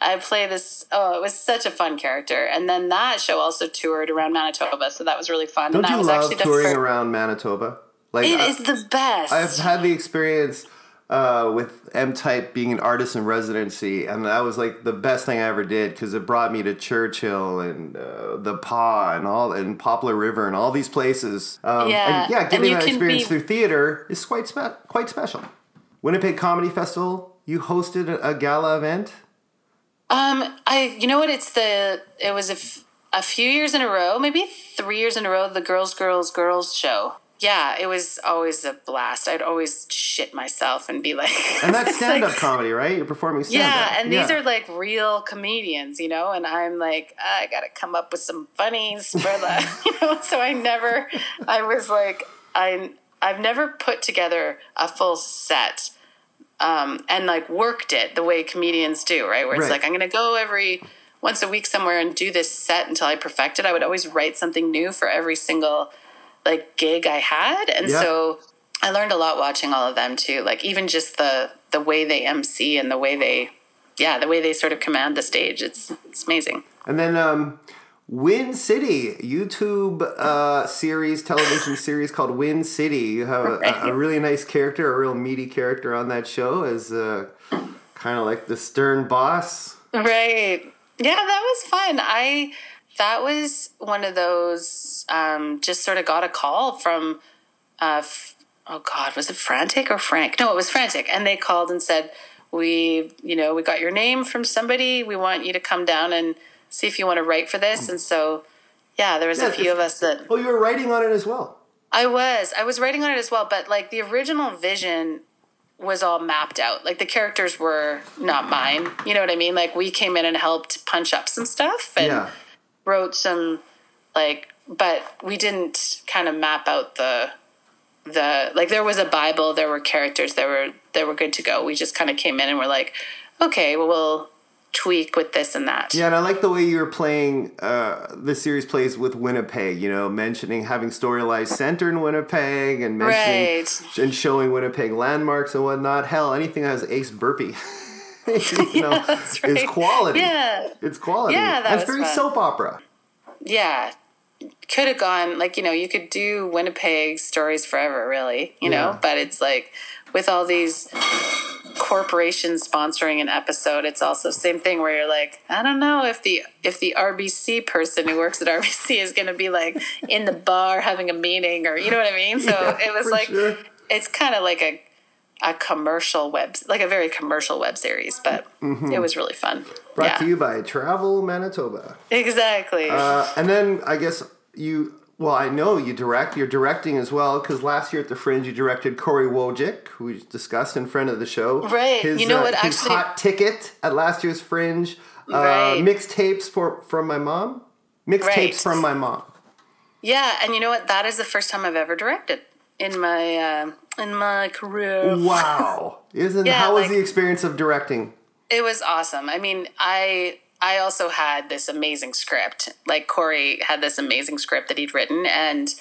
[0.04, 0.86] I play this.
[0.92, 4.92] Oh, it was such a fun character, and then that show also toured around Manitoba,
[4.92, 5.72] so that was really fun.
[5.72, 7.78] Don't and that you was love actually the touring fir- around Manitoba?
[8.12, 9.32] Like It I- is the best.
[9.34, 10.66] I've had the experience
[11.10, 15.40] uh, with MTYP being an artist in residency, and that was like the best thing
[15.40, 19.52] I ever did because it brought me to Churchill and uh, the Pas and all
[19.52, 21.60] and Poplar River and all these places.
[21.64, 25.10] Um, Yeah, and yeah, getting you that experience be- through theater is quite spe- quite
[25.10, 25.44] special.
[26.02, 29.14] Winnipeg Comedy Festival, you hosted a gala event.
[30.10, 31.30] Um, I you know what?
[31.30, 32.84] It's the it was a, f-
[33.14, 34.46] a few years in a row, maybe
[34.78, 35.50] three years in a row.
[35.50, 37.16] The Girls, Girls, Girls show.
[37.40, 39.28] Yeah, it was always a blast.
[39.28, 41.32] I'd always shit myself and be like,
[41.62, 42.96] And that's stand up like- comedy, right?
[42.96, 43.70] You're performing stand up.
[43.92, 47.96] Yeah, and these are like real comedians, you know, and I'm like, I gotta come
[47.96, 50.22] up with some funnies for the, you know.
[50.22, 51.10] So I never,
[51.46, 52.24] I was like,
[52.56, 52.92] I,
[53.22, 55.90] I've never put together a full set,
[56.64, 59.46] um, and like worked it the way comedians do, right?
[59.46, 59.72] Where it's Right.
[59.72, 60.82] like I'm gonna go every
[61.22, 63.66] once a week somewhere and do this set until I perfect it.
[63.66, 65.92] I would always write something new for every single
[66.46, 68.02] like gig I had, and Yeah.
[68.02, 68.40] so
[68.82, 70.42] I learned a lot watching all of them too.
[70.42, 73.50] Like even just the the way they MC and the way they,
[73.98, 75.62] yeah, the way they sort of command the stage.
[75.62, 76.64] It's it's amazing.
[76.86, 77.60] And then um,
[78.08, 82.98] Win City, YouTube uh, series, television series called Win City.
[82.98, 86.92] You have a, a, really nice character, a real meaty character on that show as
[86.92, 87.28] uh,
[87.96, 89.78] kind of like the stern boss.
[89.94, 90.74] Right.
[91.00, 92.00] Yeah, that was fun.
[92.02, 92.52] I
[92.98, 97.20] that was one of those um, just sort of got a call from
[97.80, 98.36] uh, f-
[98.68, 100.40] oh god, was it Frantic or Frank?
[100.40, 102.12] No, it was Frantic, and they called and said
[102.52, 105.04] we you know we got your name from somebody.
[105.04, 106.36] We want you to come down and
[106.74, 107.88] see if you want to write for this.
[107.90, 108.44] And so
[108.98, 111.12] yeah, there was Yeah, a few of us that Oh, you were writing on it
[111.12, 111.60] as well.
[111.92, 112.54] I was.
[112.58, 115.22] I was writing on it as well, but like the original vision
[115.78, 116.84] was all mapped out.
[116.86, 118.88] Like the characters were not mine.
[119.06, 119.54] You know what I mean?
[119.54, 122.30] Like we came in and helped punch up some stuff and Yeah.
[122.86, 123.60] wrote some
[124.16, 127.32] like but we didn't kind of map out the
[128.06, 131.42] the like there was a bible there were characters that were that were good to
[131.42, 132.94] go we just kind of came in and were like
[133.42, 134.30] okay well we'll
[134.74, 138.08] tweak with this and that Yeah, and I like the way you were playing uh,
[138.16, 139.80] the series plays with Winnipeg.
[139.80, 143.98] You know, mentioning having storylines center in Winnipeg and mentioning Right.
[144.00, 146.08] and showing Winnipeg landmarks and whatnot.
[146.08, 147.54] Hell, anything that has Ace Burpee,
[148.28, 149.68] you know, that's is right.
[149.68, 150.20] quality.
[150.20, 151.36] yeah It's quality.
[151.36, 152.16] Yeah, that And very fun.
[152.16, 152.80] soap opera.
[153.42, 153.94] yeah
[154.68, 158.92] could have gone like you know you could do winnipeg stories forever really you Yeah.
[158.92, 159.72] know but it's like
[160.14, 160.90] with all these
[161.84, 166.24] corporations sponsoring an episode it's also same thing where you're like i don't know if
[166.24, 170.24] the if the rbc person who works at rbc is going to be like in
[170.24, 173.12] the bar having a meeting or you know what i mean so Yeah, it was
[173.12, 173.58] like sure.
[173.90, 174.82] it's kind of like a
[175.42, 179.96] a commercial web like a very commercial web series but it was really fun Mm-hmm.
[179.96, 181.98] Brought yeah to you by Travel Manitoba.
[182.10, 184.24] exactly Uh, and then I guess
[184.56, 186.36] you, well, I know you direct.
[186.36, 190.06] You're directing as well because last year at the Fringe you directed Corey Wojcik, who
[190.06, 191.62] we discussed in front of the show.
[191.68, 192.02] Right.
[192.02, 194.98] His, You know uh, what, His actually- hot ticket at last year's Fringe.
[195.32, 195.82] Uh, Right.
[195.82, 197.62] Mixtapes for from my mom.
[198.08, 198.56] Mixtapes Right.
[198.56, 199.24] from my mom.
[200.02, 200.88] Yeah, and you know what?
[200.88, 202.42] That is the first time I've ever directed
[202.78, 205.16] in my uh, in my career.
[205.16, 206.00] Wow.
[206.14, 208.14] Isn't Yeah, how was the experience of directing?
[208.50, 209.30] It was awesome.
[209.30, 212.70] I mean, I I also had this amazing script.
[212.88, 215.76] Like Corey had this amazing script that he'd written, and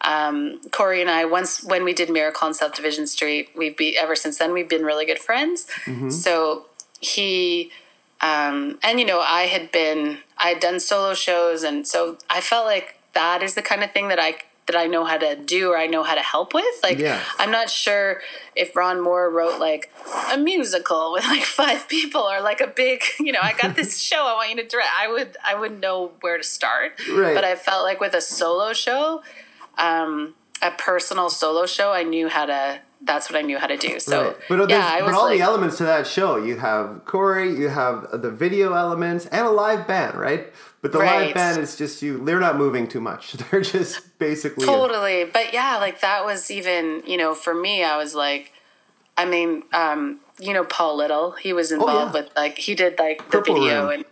[0.00, 3.96] um, Corey and I once when we did Miracle on South Division Street, we've be
[3.98, 5.66] ever since then we've been really good friends.
[6.10, 6.64] So
[7.00, 7.70] he
[8.22, 12.40] um, and you know I had been I had done solo shows, and so I
[12.40, 15.36] felt like that is the kind of thing that I that I know how to
[15.36, 16.64] do or I know how to help with.
[16.82, 17.20] Like Yeah.
[17.38, 18.20] I'm not sure
[18.54, 19.92] if Ron Moore wrote like
[20.32, 23.98] a musical with like five people or like a big, you know, I got this
[24.08, 24.88] show I want you to direct.
[24.98, 27.00] I would I wouldn't know where to start.
[27.10, 27.34] Right.
[27.34, 29.22] But I felt like with a solo show,
[29.78, 32.80] um, a personal solo show, I knew how to.
[33.04, 33.98] That's what I knew how to do.
[33.98, 34.36] So Right.
[34.48, 38.06] But, yeah, but all like, the elements to that show, you have Corey, you have
[38.12, 40.52] the video elements, and a live band, right?
[40.82, 42.22] But the live band is just you.
[42.24, 43.32] They're not moving too much.
[43.50, 44.66] They're just basically.
[44.66, 48.52] totally but yeah like that was even you know for me i was like
[49.16, 52.24] i mean um you know paul little he was involved Oh, yeah.
[52.26, 53.90] with like he did like the Purple video Room.
[53.92, 54.04] and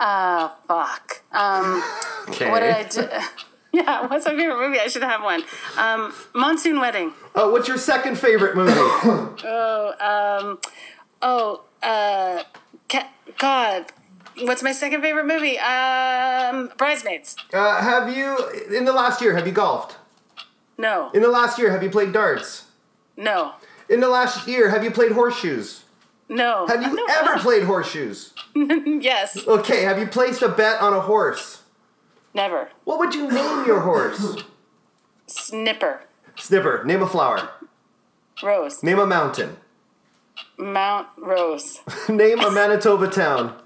[0.00, 1.22] Uh, fuck.
[1.32, 1.82] Um,
[2.28, 2.50] Okay.
[2.50, 3.08] what did I do?
[3.72, 4.80] Yeah, what's my favorite movie?
[4.80, 5.42] I should have one.
[5.76, 7.12] Um, Monsoon Wedding.
[7.34, 8.72] Oh, what's your second favorite movie?
[9.44, 10.58] Oh, um,
[11.22, 12.42] oh, uh,
[12.88, 13.84] ca- God.
[14.40, 15.58] What's my second favorite movie?
[15.58, 17.36] Um, Bridesmaids.
[17.52, 18.38] uh, have you
[18.74, 19.34] in the last year?
[19.36, 19.96] Have you golfed?
[20.78, 21.10] No.
[21.12, 22.64] In the last year, have you played darts?
[23.16, 23.52] No.
[23.88, 25.84] In the last year, have you played horseshoes?
[26.28, 26.66] No.
[26.68, 28.32] Have you ever played horseshoes?
[28.54, 29.46] yes.
[29.46, 31.62] Okay, have you placed a bet on a horse?
[32.34, 32.70] Never.
[32.84, 34.44] What would you name your horse?
[35.26, 36.02] Snipper.
[36.36, 37.50] Snipper, name a flower.
[38.42, 38.82] Rose.
[38.82, 39.56] Name a mountain.
[40.56, 41.80] Mount Rose.
[42.08, 43.56] name a Manitoba town.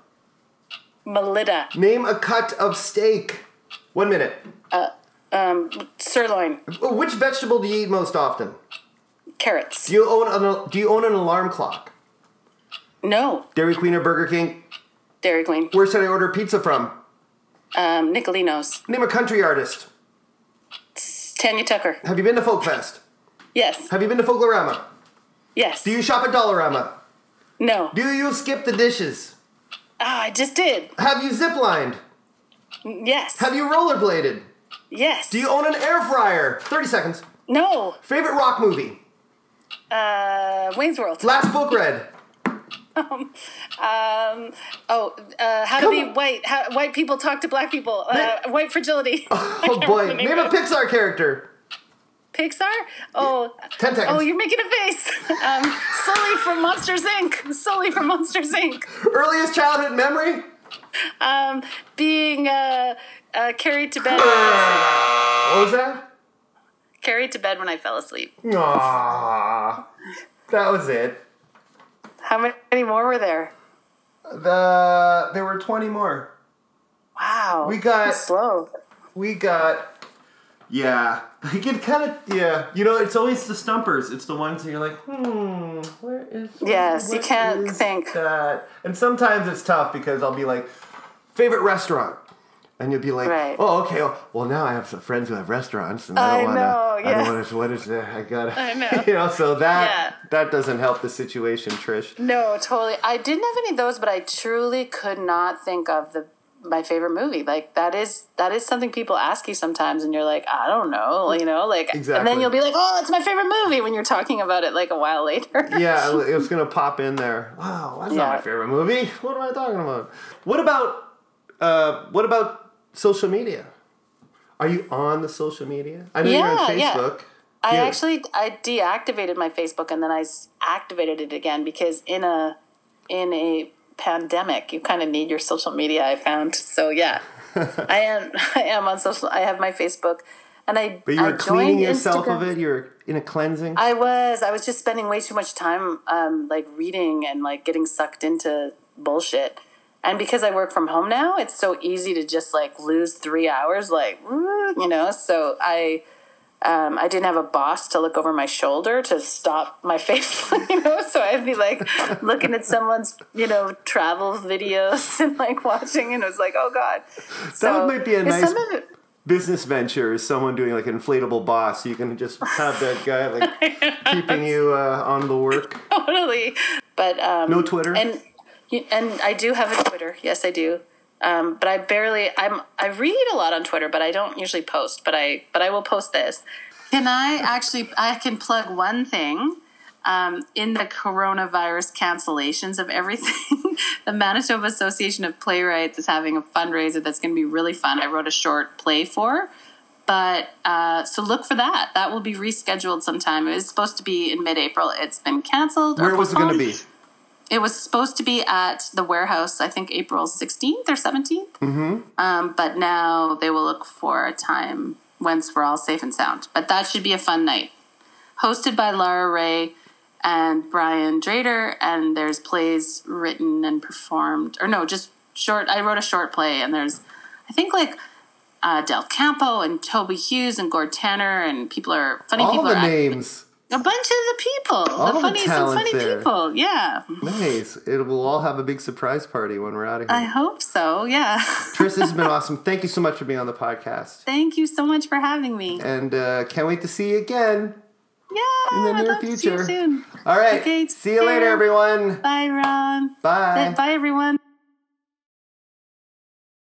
[1.05, 1.69] Melita.
[1.77, 3.41] Name a cut of steak.
[3.93, 4.35] One minute.
[4.71, 4.89] Uh,
[5.33, 6.61] Um, sirloin.
[6.81, 8.55] Oh, Which vegetable do you eat most often?
[9.39, 9.87] Carrots.
[9.87, 11.93] Do you own an Do you own an alarm clock?
[13.03, 13.47] No.
[13.55, 14.63] Dairy Queen or Burger King?
[15.21, 15.69] Dairy Queen.
[15.73, 16.91] Where should I order pizza from?
[17.77, 18.87] Um, Nicolinos.
[18.89, 19.87] Name a country artist.
[21.39, 21.97] Tanya Tucker.
[22.05, 23.01] Have you been to Folk Fest?
[23.55, 23.89] Yes.
[23.91, 24.81] Have you been to Folklorama?
[25.57, 25.83] Yes.
[25.83, 26.93] Do you shop at Dollarama?
[27.59, 27.91] No.
[27.95, 29.35] Do you skip the dishes?
[30.01, 30.91] Ah, I just did.
[30.99, 31.97] Have you ziplined?
[32.85, 33.39] Yes.
[33.39, 34.43] Have you rollerbladed?
[34.91, 35.31] yes.
[35.31, 36.61] Do you own an air fryer?
[36.63, 37.23] 30 seconds.
[37.49, 37.97] No.
[38.03, 38.99] Favorite rock movie?
[39.91, 41.23] Uh, Wayne's World.
[41.25, 42.09] Last book read?
[43.81, 44.51] Um,
[44.89, 46.15] oh, uh, how to Come be on.
[46.15, 46.45] white.
[46.47, 48.05] How, white people talk to black people.
[48.09, 49.27] Uh, white fragility.
[49.31, 50.13] Oh boy.
[50.13, 51.51] Name a Pixar character.
[52.33, 52.71] Pixar?
[53.15, 54.07] Oh, 10 seconds.
[54.09, 55.11] oh, you're making a face.
[55.31, 55.63] Um,
[56.05, 57.53] Sully from Monsters Inc.
[57.53, 58.85] Sully from Monsters Inc.
[59.13, 60.43] Earliest childhood memory?
[61.21, 61.63] Um,
[61.97, 62.95] being uh,
[63.35, 64.19] uh, carried to bed.
[65.53, 66.13] What was that?
[67.03, 68.33] carried to bed when I fell asleep.
[68.45, 69.85] Aww.
[70.51, 71.21] That was it.
[72.33, 73.53] How many more were there?
[74.25, 76.31] The there were 20 more.
[77.21, 77.67] Wow.
[77.69, 78.71] We got- slow.
[79.15, 80.07] We got
[80.71, 81.21] yeah.
[81.53, 82.69] You can kind of yeah.
[82.73, 84.11] You know, it's always the stumpers.
[84.11, 86.49] It's the ones that you're like, hmm, where is?
[86.63, 88.15] Yes, you can't think.
[88.15, 88.67] that.
[88.83, 90.67] And sometimes it's tough because I'll be like,
[91.35, 92.17] favorite restaurant.
[92.83, 93.57] And you'll be like, Right.
[93.59, 94.01] oh, okay.
[94.33, 96.61] Well, now I have some friends who have restaurants, and I don't want to.
[96.61, 97.57] know, I don't want to.
[97.57, 98.13] What is that?
[98.13, 98.61] I gotta.
[98.61, 98.91] I know.
[99.07, 100.15] you know, so that Yeah.
[100.31, 102.19] that doesn't help the situation, Trish.
[102.19, 102.95] No, totally.
[103.05, 106.27] I didn't have any of those, but I truly could not think of the
[106.65, 107.43] my favorite movie.
[107.43, 110.91] Like that is that is something people ask you sometimes, and you're like, I don't
[110.91, 112.19] know, you know, like, exactly.
[112.21, 114.73] and then you'll be like, oh, it's my favorite movie when you're talking about it
[114.73, 115.69] like a while later.
[115.79, 117.55] Yeah, it was gonna pop in there.
[117.59, 119.07] Wow, that's not my favorite movie.
[119.23, 120.13] What am I talking about?
[120.45, 121.09] What about
[121.61, 122.62] uh, what about
[122.93, 123.67] social media?
[124.61, 126.07] Are you on the social media?
[126.15, 126.93] I know you're on Yeah, yeah.
[126.95, 127.21] Facebook.
[127.65, 127.85] I Yeah.
[127.85, 130.25] actually I deactivated my Facebook and then I
[130.61, 132.57] activated it again because in a
[133.09, 136.05] in a pandemic you kind of need your social media.
[136.05, 137.21] I found so yeah,
[137.57, 139.29] I am I am on social.
[139.29, 140.21] I have my Facebook
[140.67, 142.43] and I But you were cleaning yourself Instagram.
[142.43, 142.59] of it.
[142.59, 143.75] You're in a cleansing.
[143.77, 144.43] I was.
[144.43, 148.23] I was just spending way too much time, um, like reading and like getting sucked
[148.23, 149.59] into bullshit.
[150.05, 153.49] And because I work from home now, it's so easy to just like lose three
[153.49, 155.11] hours, like you know.
[155.13, 156.03] So I,
[156.63, 160.51] um, I didn't have a boss to look over my shoulder to stop my face,
[160.69, 161.03] you know.
[161.09, 161.87] So I'd be like
[162.23, 166.71] looking at someone's, you know, travel videos and like watching, and it was like, oh
[166.75, 167.03] god.
[167.55, 168.89] So might be a nice- some of it-
[169.25, 171.87] Business venture is someone doing like an inflatable boss.
[171.87, 175.81] You can just have that guy like keeping you uh, on the work.
[175.93, 176.57] totally.
[176.97, 177.95] But um, No Twitter?
[177.95, 178.21] and
[178.73, 180.17] and I do have a Twitter.
[180.23, 180.81] Yes, I do.
[181.21, 182.31] Um, but I barely.
[182.37, 182.63] I'm.
[182.79, 185.05] I read a lot on Twitter, but I don't usually post.
[185.05, 185.45] But I.
[185.53, 186.43] But I will post this.
[186.91, 187.91] Can I actually?
[187.97, 189.57] I can plug one thing.
[190.05, 196.43] Um, in the coronavirus cancellations of everything, the Manitoba Association of Playwrights is having a
[196.43, 198.03] fundraiser that's going to be really fun.
[198.03, 199.49] I wrote a short play for,
[200.05, 201.93] but uh, so look for that.
[201.95, 203.47] That will be rescheduled sometime.
[203.47, 204.91] It was supposed to be in mid-April.
[204.97, 206.01] It's been canceled.
[206.01, 206.75] Where was it going to be?
[207.53, 211.53] It was supposed to be at the warehouse, I think April 16th or 17th.
[211.61, 211.99] Mm-hmm.
[212.17, 216.49] Um, but now they will look for a time once we're all safe and sound.
[216.55, 217.73] But that should be a fun night.
[218.43, 219.73] Hosted by Lara Rae
[220.25, 225.69] and Brian Drader, and there's plays written and performed, or no, just short.
[225.69, 227.03] I wrote a short play, and there's,
[227.51, 227.99] I think, like
[228.63, 232.69] uh, Del Campo and Toby Hughes and Gord Tanner, and people are funny All people.
[232.69, 233.45] the are names.
[233.73, 236.17] A bunch of the people, All the the funnies and talent funny there.
[236.19, 236.55] people.
[236.57, 237.77] Yeah, Nice.
[237.79, 240.17] It will all have a big surprise party when we're out of here.
[240.17, 241.05] I hope so.
[241.05, 241.41] Yeah.
[241.75, 242.59] Tris, this has been awesome.
[242.59, 244.23] Thank you so much for being on the podcast.
[244.25, 245.81] Thank you so much for having me.
[245.83, 247.75] And uh, can't wait to see you again.
[248.35, 249.65] Yeah, in the I'd near to see you future.
[249.65, 250.05] soon.
[250.25, 250.61] All right.
[250.61, 252.17] Okay, see you later, everyone.
[252.23, 253.15] Bye, Ron.
[253.23, 253.75] Bye.
[253.77, 254.39] Bye, everyone.